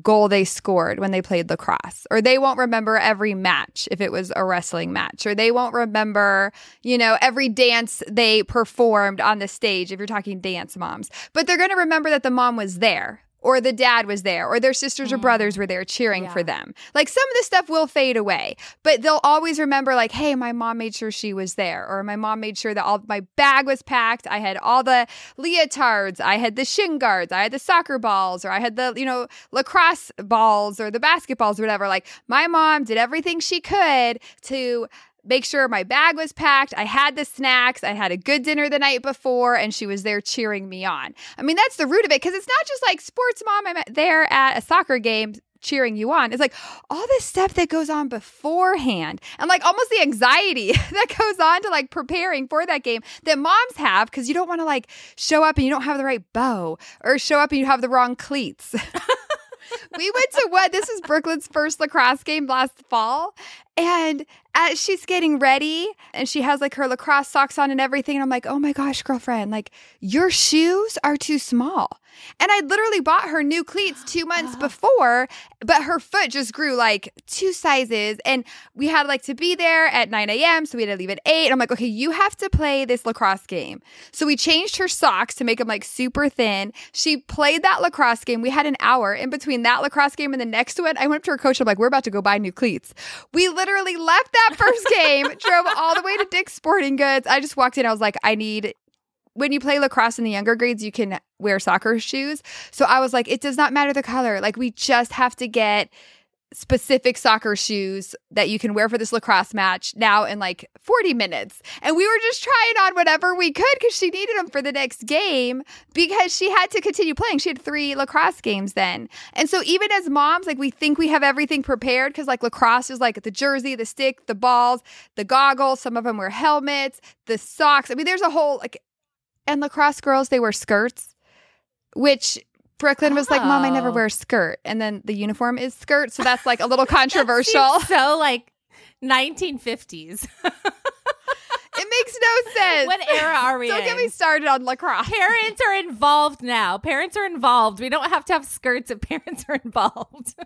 goal 0.03 0.29
they 0.29 0.45
scored 0.45 0.99
when 0.99 1.11
they 1.11 1.23
played 1.23 1.49
lacrosse 1.51 2.07
or 2.11 2.21
they 2.21 2.39
won't 2.39 2.59
remember 2.59 2.97
every 2.97 3.35
match 3.35 3.89
if 3.91 4.01
it 4.01 4.13
was 4.13 4.33
a 4.37 4.45
wrestling 4.45 4.93
match 4.93 5.27
or 5.27 5.35
they 5.35 5.51
won't 5.51 5.75
remember 5.75 6.53
you 6.83 6.99
know 6.99 7.17
every 7.21 7.49
dance 7.49 8.03
they 8.09 8.43
performed 8.43 9.21
on 9.21 9.39
the 9.39 9.49
stage 9.49 9.93
if 9.93 9.99
you're 9.99 10.07
talking 10.07 10.41
dance 10.41 10.77
moms. 10.77 11.11
But 11.33 11.47
they're 11.47 11.57
going 11.57 11.71
to 11.71 11.77
remember 11.77 12.11
that 12.11 12.23
the 12.23 12.31
mom 12.31 12.57
was 12.57 12.79
there 12.79 13.23
or 13.43 13.61
the 13.61 13.73
dad 13.73 14.07
was 14.07 14.23
there, 14.23 14.47
or 14.47 14.61
their 14.61 14.73
sisters 14.73 15.13
or 15.13 15.19
mm. 15.19 15.23
brothers 15.23 15.57
were 15.57 15.67
there 15.67 15.85
cheering 15.85 16.29
for 16.29 16.43
them. 16.43 16.75
Like 16.95 17.09
some 17.09 17.29
of 17.29 17.37
the 17.39 17.45
stuff 17.45 17.69
will 17.69 17.87
fade 17.87 18.17
away, 18.17 18.57
but 18.83 19.03
they'll 19.03 19.21
always 19.25 19.59
remember, 19.59 19.95
like, 19.95 20.13
hey, 20.13 20.35
my 20.35 20.53
mom 20.53 20.79
made 20.79 20.95
sure 20.95 21.11
she 21.11 21.33
was 21.33 21.55
there, 21.55 21.87
or 21.89 22.03
my 22.03 22.17
mom 22.17 22.41
made 22.41 22.59
sure 22.59 22.75
that 22.75 22.85
all 22.85 23.03
my 23.07 23.21
bag 23.37 23.67
was 23.67 23.83
packed. 23.83 24.27
I 24.27 24.39
had 24.39 24.57
all 24.59 24.83
the 24.83 25.07
leotards, 25.39 26.21
I 26.21 26.37
had 26.37 26.57
the 26.57 26.65
shin 26.65 26.99
guards, 26.99 27.33
I 27.33 27.43
had 27.43 27.53
the 27.53 27.59
soccer 27.59 27.99
balls, 27.99 28.45
or 28.45 28.51
I 28.51 28.61
had 28.61 28.77
the, 28.77 28.93
you 28.97 29.05
know, 29.05 29.27
lacrosse 29.53 30.13
balls 30.17 30.81
or 30.81 30.91
the 30.91 31.01
basketballs 31.01 31.59
or 31.59 31.63
whatever. 31.63 31.89
Like 31.89 32.07
my 32.29 32.47
mom 32.47 32.85
did 32.85 32.97
everything 32.97 33.41
she 33.41 33.61
could 33.61 34.21
to 34.43 34.87
make 35.25 35.45
sure 35.45 35.69
my 35.69 35.83
bag 35.83 36.17
was 36.17 36.33
packed. 36.33 36.75
I 36.77 36.85
had 36.85 37.17
the 37.17 37.25
snacks. 37.25 37.85
I 37.85 37.93
had 37.93 38.13
a 38.13 38.17
good 38.17 38.43
dinner 38.43 38.69
the 38.69 38.79
night 38.79 39.03
before, 39.03 39.57
and 39.57 39.75
she 39.75 39.87
was 39.87 40.03
there 40.03 40.21
cheering 40.21 40.69
me 40.69 40.85
on. 40.85 41.15
I 41.39 41.43
mean, 41.43 41.57
that's 41.57 41.77
the 41.77 41.87
root 41.87 42.05
of 42.05 42.13
it 42.13 42.23
because 42.23 42.35
it's 42.35 42.49
not 42.49 42.67
just 42.67 42.83
like 42.87 43.01
sports 43.01 43.43
mom, 43.45 43.67
I'm 43.67 43.83
there 43.89 44.31
at 44.33 44.59
a 44.59 44.61
soccer 44.61 44.99
game 44.99 45.35
cheering 45.61 45.97
you 45.97 46.13
on. 46.13 46.33
It's 46.33 46.41
like 46.41 46.55
all 46.89 47.07
this 47.09 47.25
stuff 47.25 47.55
that 47.55 47.69
goes 47.69 47.91
on 47.91 48.09
beforehand 48.09 49.21
and 49.39 49.49
like 49.49 49.65
almost 49.65 49.91
the 49.91 50.01
anxiety 50.01 50.73
that 50.91 51.15
goes 51.17 51.39
on 51.39 51.63
to 51.63 51.71
like 51.71 51.91
preparing 51.91 52.49
for 52.49 52.65
that 52.67 52.83
game 52.83 53.03
that 53.25 53.39
moms 53.39 53.77
have 53.77 54.11
because 54.11 54.29
you 54.29 54.35
don't 54.35 54.49
want 54.49 54.61
to 54.61 54.65
like 54.65 54.89
show 55.17 55.45
up 55.45 55.57
and 55.57 55.65
you 55.65 55.71
don't 55.71 55.83
have 55.83 55.99
the 55.99 56.05
right 56.05 56.25
bow 56.33 56.79
or 57.05 57.19
show 57.19 57.39
up 57.39 57.51
and 57.51 57.59
you 57.59 57.67
have 57.67 57.81
the 57.81 57.89
wrong 57.89 58.17
cleats. 58.17 58.75
we 59.97 60.11
went 60.11 60.31
to 60.33 60.49
what 60.51 60.73
this 60.73 60.89
was 60.89 61.01
Brooklyn's 61.03 61.47
first 61.47 61.81
lacrosse 61.81 62.23
game 62.23 62.47
last 62.47 62.83
fall. 62.89 63.35
And 63.77 64.27
as 64.55 64.81
she's 64.81 65.07
getting 65.07 65.39
ready 65.39 65.89
and 66.13 66.29
she 66.29 66.43
has 66.43 66.61
like 66.61 66.75
her 66.75 66.89
lacrosse 66.89 67.29
socks 67.29 67.59
on 67.59 67.71
and 67.71 67.81
everything, 67.81 68.17
and 68.17 68.23
I'm 68.23 68.29
like, 68.29 68.47
oh 68.47 68.59
my 68.59 68.73
gosh, 68.73 69.03
girlfriend, 69.03 69.51
like 69.51 69.71
your 70.01 70.31
shoes 70.31 70.99
are 71.05 71.17
too 71.17 71.39
small. 71.39 72.01
And 72.39 72.51
I 72.51 72.61
literally 72.61 73.01
bought 73.01 73.29
her 73.29 73.43
new 73.43 73.65
cleats 73.65 74.05
two 74.05 74.25
months 74.25 74.57
before, 74.61 75.29
but 75.61 75.85
her 75.85 76.01
foot 76.01 76.31
just 76.31 76.53
grew 76.53 76.77
like 76.77 77.13
two 77.27 77.53
sizes. 77.53 78.19
And 78.25 78.45
we 78.75 78.89
had 78.89 79.07
like 79.07 79.23
to 79.23 79.35
be 79.35 79.55
there 79.55 79.87
at 79.87 80.11
9 80.11 80.31
a.m. 80.31 80.67
So 80.67 80.77
we 80.77 80.87
had 80.87 80.95
to 80.95 80.99
leave 80.99 81.11
at 81.11 81.21
8. 81.27 81.45
And 81.47 81.53
I'm 81.53 81.59
like, 81.59 81.73
okay, 81.73 81.87
you 81.87 82.11
have 82.11 82.37
to 82.37 82.51
play 82.51 82.85
this 82.85 83.05
lacrosse 83.07 83.47
game. 83.47 83.83
So 84.13 84.27
we 84.27 84.37
changed 84.37 84.77
her 84.77 84.89
socks 84.89 85.35
to 85.37 85.45
make 85.45 85.59
them 85.59 85.69
like 85.69 85.85
super 85.85 86.29
thin. 86.29 86.73
She 86.93 87.19
played 87.19 87.63
that 87.63 87.83
lacrosse 87.83 88.25
game. 88.25 88.43
We 88.43 88.51
had 88.51 88.67
an 88.67 88.77
hour 88.81 89.15
in 89.15 89.31
between 89.31 89.63
that 89.63 89.83
lacrosse 89.83 90.17
game 90.17 90.33
and 90.33 90.41
the 90.41 90.47
next 90.47 90.81
one. 90.81 90.97
I 90.99 91.07
went 91.07 91.21
up 91.21 91.25
to 91.25 91.31
her 91.33 91.39
coach. 91.39 91.61
I'm 91.61 91.67
like, 91.67 91.79
we're 91.79 91.87
about 91.87 92.05
to 92.05 92.11
go 92.11 92.23
buy 92.23 92.39
new 92.39 92.53
cleats. 92.53 92.95
We 93.33 93.49
literally 93.49 93.97
left 93.97 94.33
that 94.33 94.57
first 94.57 94.87
game, 94.95 95.27
drove 95.27 95.67
all 95.77 95.95
the 95.95 96.03
way 96.03 96.17
to 96.17 96.27
Dick's 96.31 96.55
Sporting 96.55 96.97
Goods. 96.97 97.27
I 97.27 97.41
just 97.41 97.57
walked 97.57 97.79
in. 97.79 97.87
I 97.87 97.91
was 97.91 98.01
like, 98.01 98.17
I 98.23 98.35
need 98.35 98.75
when 99.41 99.53
you 99.53 99.61
play 99.61 99.79
lacrosse 99.79 100.19
in 100.19 100.25
the 100.25 100.31
younger 100.31 100.55
grades, 100.55 100.85
you 100.85 100.93
can 100.93 101.19
wear 101.39 101.59
soccer 101.59 101.99
shoes. 101.99 102.43
So 102.71 102.85
I 102.85 103.01
was 103.01 103.13
like, 103.13 103.27
it 103.29 103.41
does 103.41 103.57
not 103.57 103.73
matter 103.73 103.93
the 103.93 104.03
color. 104.03 104.41
Like, 104.41 104.57
we 104.57 104.71
just 104.71 105.13
have 105.13 105.35
to 105.37 105.49
get 105.49 105.91
specific 106.53 107.17
soccer 107.17 107.55
shoes 107.55 108.15
that 108.31 108.49
you 108.49 108.59
can 108.59 108.75
wear 108.75 108.89
for 108.89 108.99
this 108.99 109.13
lacrosse 109.13 109.55
match 109.55 109.95
now 109.97 110.25
in 110.25 110.39
like 110.39 110.69
40 110.81 111.15
minutes. 111.15 111.63
And 111.83 111.97
we 111.97 112.07
were 112.07 112.19
just 112.23 112.43
trying 112.43 112.87
on 112.87 112.95
whatever 112.95 113.35
we 113.35 113.53
could 113.53 113.65
because 113.79 113.95
she 113.95 114.11
needed 114.11 114.37
them 114.37 114.49
for 114.49 114.61
the 114.61 114.73
next 114.73 115.07
game 115.07 115.63
because 115.95 116.35
she 116.35 116.51
had 116.51 116.71
to 116.73 116.81
continue 116.81 117.15
playing. 117.15 117.39
She 117.39 117.51
had 117.51 117.61
three 117.61 117.95
lacrosse 117.95 118.41
games 118.41 118.73
then. 118.73 119.09
And 119.35 119.49
so 119.49 119.63
even 119.65 119.93
as 119.93 120.09
moms, 120.09 120.47
like 120.47 120.59
we 120.59 120.71
think 120.71 120.99
we 120.99 121.09
have 121.09 121.23
everything 121.23 121.63
prepared 121.63 122.13
because 122.13 122.27
like 122.27 122.43
lacrosse 122.43 122.91
is 122.91 123.01
like 123.01 123.23
the 123.23 123.31
jersey, 123.31 123.77
the 123.77 123.87
stick, 123.87 124.27
the 124.27 124.35
balls, 124.35 124.83
the 125.17 125.25
goggles. 125.25 125.81
Some 125.81 125.97
of 125.97 126.05
them 126.05 126.17
wear 126.17 126.31
helmets, 126.31 127.01
the 127.27 127.39
socks. 127.39 127.91
I 127.91 127.95
mean, 127.95 128.07
there's 128.07 128.23
a 128.23 128.31
whole 128.31 128.59
like, 128.59 128.83
and 129.47 129.61
lacrosse 129.61 130.01
girls, 130.01 130.29
they 130.29 130.41
wear 130.41 130.53
skirts, 130.53 131.15
which 131.95 132.39
Brooklyn 132.79 133.15
was 133.15 133.31
like, 133.31 133.43
Mom, 133.43 133.63
I 133.65 133.71
never 133.71 133.89
Oh. 133.89 133.93
wear 133.93 134.07
a 134.07 134.11
skirt. 134.11 134.59
And 134.65 134.81
then 134.81 135.03
the 135.05 135.15
uniform 135.15 135.59
is 135.59 135.75
skirt. 135.75 136.13
So 136.13 136.23
that's 136.23 136.47
like 136.47 136.61
a 136.61 136.67
little 136.67 136.87
controversial. 136.99 137.81
So 137.81 138.17
like 138.19 138.53
1950s. 139.05 140.27
it 141.81 141.89
makes 141.91 142.19
no 142.21 142.53
sense. 142.53 142.87
what 142.87 143.01
era 143.11 143.35
are 143.35 143.59
we 143.59 143.69
Don't 143.69 143.81
in? 143.81 143.85
get 143.87 143.97
me 143.97 144.09
started 144.09 144.47
on 144.49 144.65
lacrosse. 144.65 145.09
Parents 145.09 145.61
are 145.67 145.75
involved 145.77 146.43
now. 146.43 146.79
Parents 146.79 147.17
are 147.17 147.27
involved. 147.27 147.81
We 147.81 147.89
don't 147.89 148.11
have 148.11 148.25
to 148.27 148.33
have 148.35 148.45
skirts 148.45 148.91
if 148.91 149.01
parents 149.01 149.45
are 149.49 149.57
involved. 149.65 150.35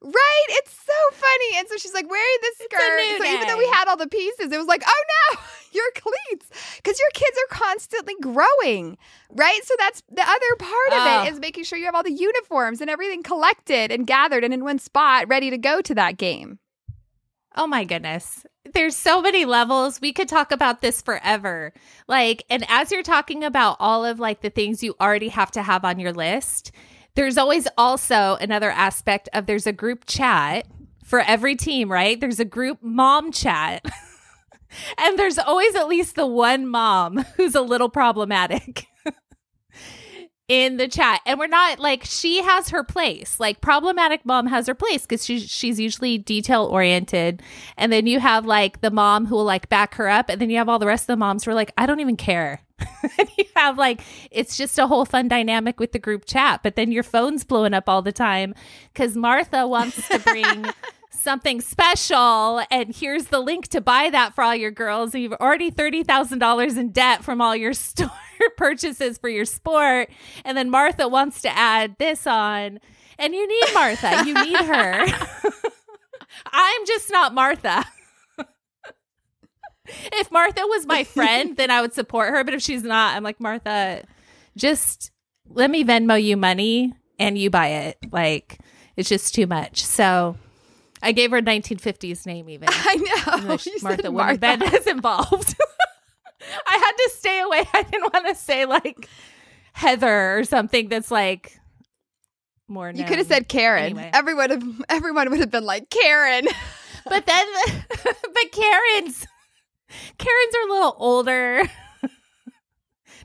Right? 0.00 0.46
It's 0.50 0.70
so 0.72 0.92
funny. 1.12 1.58
And 1.58 1.68
so 1.68 1.76
she's 1.76 1.92
like 1.92 2.08
wearing 2.08 2.36
this 2.40 2.54
skirt. 2.58 3.18
So 3.18 3.24
even 3.24 3.48
though 3.48 3.58
we 3.58 3.66
had 3.66 3.88
all 3.88 3.96
the 3.96 4.06
pieces, 4.06 4.52
it 4.52 4.56
was 4.56 4.68
like, 4.68 4.84
oh 4.86 5.04
no, 5.34 5.40
your 5.72 5.84
cleats. 5.96 6.48
Because 6.76 6.98
your 7.00 7.08
kids 7.14 7.36
are 7.36 7.56
constantly 7.56 8.14
growing. 8.22 8.96
Right? 9.32 9.58
So 9.64 9.74
that's 9.76 10.04
the 10.08 10.22
other 10.22 10.56
part 10.60 10.92
of 10.92 10.98
Oh. 11.00 11.24
it 11.26 11.32
is 11.32 11.40
making 11.40 11.64
sure 11.64 11.78
you 11.80 11.86
have 11.86 11.96
all 11.96 12.04
the 12.04 12.12
uniforms 12.12 12.80
and 12.80 12.88
everything 12.88 13.24
collected 13.24 13.90
and 13.90 14.06
gathered 14.06 14.44
and 14.44 14.54
in 14.54 14.62
one 14.62 14.78
spot 14.78 15.26
ready 15.28 15.50
to 15.50 15.58
go 15.58 15.80
to 15.80 15.94
that 15.96 16.16
game. 16.16 16.60
Oh 17.56 17.66
my 17.66 17.84
goodness. 17.84 18.46
There's 18.74 18.96
so 18.96 19.22
many 19.22 19.44
levels. 19.44 20.00
We 20.00 20.12
could 20.12 20.28
talk 20.28 20.52
about 20.52 20.82
this 20.82 21.00
forever. 21.00 21.72
Like, 22.06 22.44
and 22.50 22.64
as 22.68 22.92
you're 22.92 23.02
talking 23.02 23.42
about 23.42 23.76
all 23.80 24.04
of 24.04 24.20
like 24.20 24.42
the 24.42 24.50
things 24.50 24.82
you 24.82 24.94
already 25.00 25.28
have 25.28 25.50
to 25.52 25.62
have 25.62 25.84
on 25.84 25.98
your 25.98 26.12
list, 26.12 26.72
there's 27.14 27.38
always 27.38 27.66
also 27.78 28.36
another 28.40 28.70
aspect 28.70 29.28
of 29.32 29.46
there's 29.46 29.66
a 29.66 29.72
group 29.72 30.04
chat 30.06 30.66
for 31.04 31.20
every 31.20 31.56
team, 31.56 31.90
right? 31.90 32.20
There's 32.20 32.38
a 32.38 32.44
group 32.44 32.78
mom 32.82 33.32
chat. 33.32 33.84
and 34.98 35.18
there's 35.18 35.38
always 35.38 35.74
at 35.74 35.88
least 35.88 36.16
the 36.16 36.26
one 36.26 36.66
mom 36.66 37.16
who's 37.36 37.54
a 37.54 37.62
little 37.62 37.88
problematic. 37.88 38.87
In 40.48 40.78
the 40.78 40.88
chat. 40.88 41.20
And 41.26 41.38
we're 41.38 41.46
not 41.46 41.78
like 41.78 42.04
she 42.04 42.42
has 42.42 42.70
her 42.70 42.82
place. 42.82 43.38
Like 43.38 43.60
problematic 43.60 44.24
mom 44.24 44.46
has 44.46 44.66
her 44.66 44.74
place 44.74 45.02
because 45.02 45.24
she's 45.24 45.48
she's 45.48 45.78
usually 45.78 46.18
detail 46.18 46.64
oriented 46.64 47.42
and 47.76 47.92
then 47.92 48.06
you 48.06 48.18
have 48.18 48.46
like 48.46 48.80
the 48.80 48.90
mom 48.90 49.26
who 49.26 49.36
will 49.36 49.44
like 49.44 49.68
back 49.68 49.94
her 49.94 50.08
up. 50.08 50.30
And 50.30 50.40
then 50.40 50.50
you 50.50 50.56
have 50.56 50.68
all 50.68 50.78
the 50.78 50.86
rest 50.86 51.02
of 51.04 51.08
the 51.08 51.16
moms 51.16 51.44
who 51.44 51.50
are 51.50 51.54
like 51.54 51.72
i 51.76 51.86
don't 51.86 52.00
even 52.00 52.16
care. 52.16 52.62
And 53.18 53.28
you 53.36 53.44
have 53.54 53.78
like 53.78 54.00
it's 54.30 54.56
just 54.56 54.78
a 54.78 54.86
whole 54.86 55.04
fun 55.04 55.28
dynamic 55.28 55.78
with 55.78 55.92
the 55.92 55.98
group 55.98 56.24
chat. 56.24 56.62
But 56.62 56.76
then 56.76 56.90
your 56.90 57.02
phone's 57.02 57.44
blowing 57.44 57.74
up 57.74 57.88
all 57.88 58.02
the 58.02 58.12
time 58.12 58.54
because 58.92 59.16
martha 59.16 59.66
wants 59.68 60.08
to 60.08 60.18
bring 60.18 60.64
something 61.28 61.60
special 61.60 62.62
and 62.70 62.96
here's 62.96 63.26
the 63.26 63.38
link 63.38 63.68
to 63.68 63.82
buy 63.82 64.08
that 64.08 64.34
for 64.34 64.42
all 64.42 64.54
your 64.54 64.70
girls. 64.70 65.14
You've 65.14 65.34
already 65.34 65.70
$30000 65.70 66.78
in 66.78 66.90
debt 66.90 67.22
from 67.22 67.42
all 67.42 67.54
your 67.54 67.72
store 67.74 68.08
purchases 68.56 69.18
for 69.18 69.28
your 69.28 69.44
sport. 69.44 70.08
And 70.42 70.56
then 70.56 70.70
martha 70.70 71.06
wants 71.06 71.42
to 71.42 71.54
add 71.54 71.96
this 71.98 72.26
on. 72.26 72.80
And 73.18 73.34
you 73.34 73.46
need 73.46 73.74
martha. 73.74 74.22
You 74.24 74.42
need 74.42 74.56
her. 74.56 75.04
I'm 76.46 76.86
just 76.86 77.10
not 77.10 77.34
martha. 77.34 77.84
If 80.12 80.30
martha 80.30 80.60
was 80.64 80.84
my 80.84 81.02
friend 81.04 81.56
then 81.56 81.70
i 81.70 81.80
would 81.80 81.94
support 81.94 82.30
her. 82.30 82.44
But 82.44 82.52
if 82.52 82.60
she's 82.60 82.82
not 82.82 83.16
i'm 83.16 83.22
like 83.22 83.40
martha 83.40 84.02
just 84.54 85.10
let 85.48 85.70
me 85.70 85.82
venmo 85.82 86.22
you 86.22 86.36
money 86.36 86.92
and 87.18 87.38
you 87.38 87.48
buy 87.48 87.68
it. 87.68 87.98
Like 88.12 88.58
it's 88.96 89.08
just 89.08 89.34
too 89.34 89.46
much. 89.46 89.82
So 89.82 90.36
I 91.02 91.12
gave 91.12 91.30
her 91.30 91.38
a 91.38 91.42
1950s 91.42 92.26
name 92.26 92.48
even. 92.48 92.68
I 92.72 92.96
know. 92.96 93.56
You 93.64 93.72
Martha 93.82 94.10
would 94.10 94.24
have 94.24 94.40
been 94.40 94.62
involved. 94.86 95.54
I 96.66 96.76
had 96.78 96.92
to 96.92 97.10
stay 97.16 97.40
away. 97.40 97.64
I 97.72 97.82
didn't 97.82 98.12
want 98.12 98.26
to 98.28 98.34
say 98.34 98.64
like 98.64 99.08
Heather 99.72 100.38
or 100.38 100.44
something 100.44 100.88
that's 100.88 101.10
like 101.10 101.58
more. 102.68 102.90
You 102.94 103.04
could 103.04 103.18
have 103.18 103.26
said 103.26 103.48
Karen. 103.48 103.84
Anyway. 103.84 104.10
Everyone, 104.12 104.50
have, 104.50 104.82
everyone 104.88 105.30
would 105.30 105.40
have 105.40 105.50
been 105.50 105.64
like 105.64 105.90
Karen. 105.90 106.46
but 107.04 107.26
then, 107.26 107.46
but 108.04 108.52
Karen's 108.52 109.26
Karen's 110.18 110.54
are 110.54 110.68
a 110.68 110.72
little 110.72 110.96
older. 110.98 111.62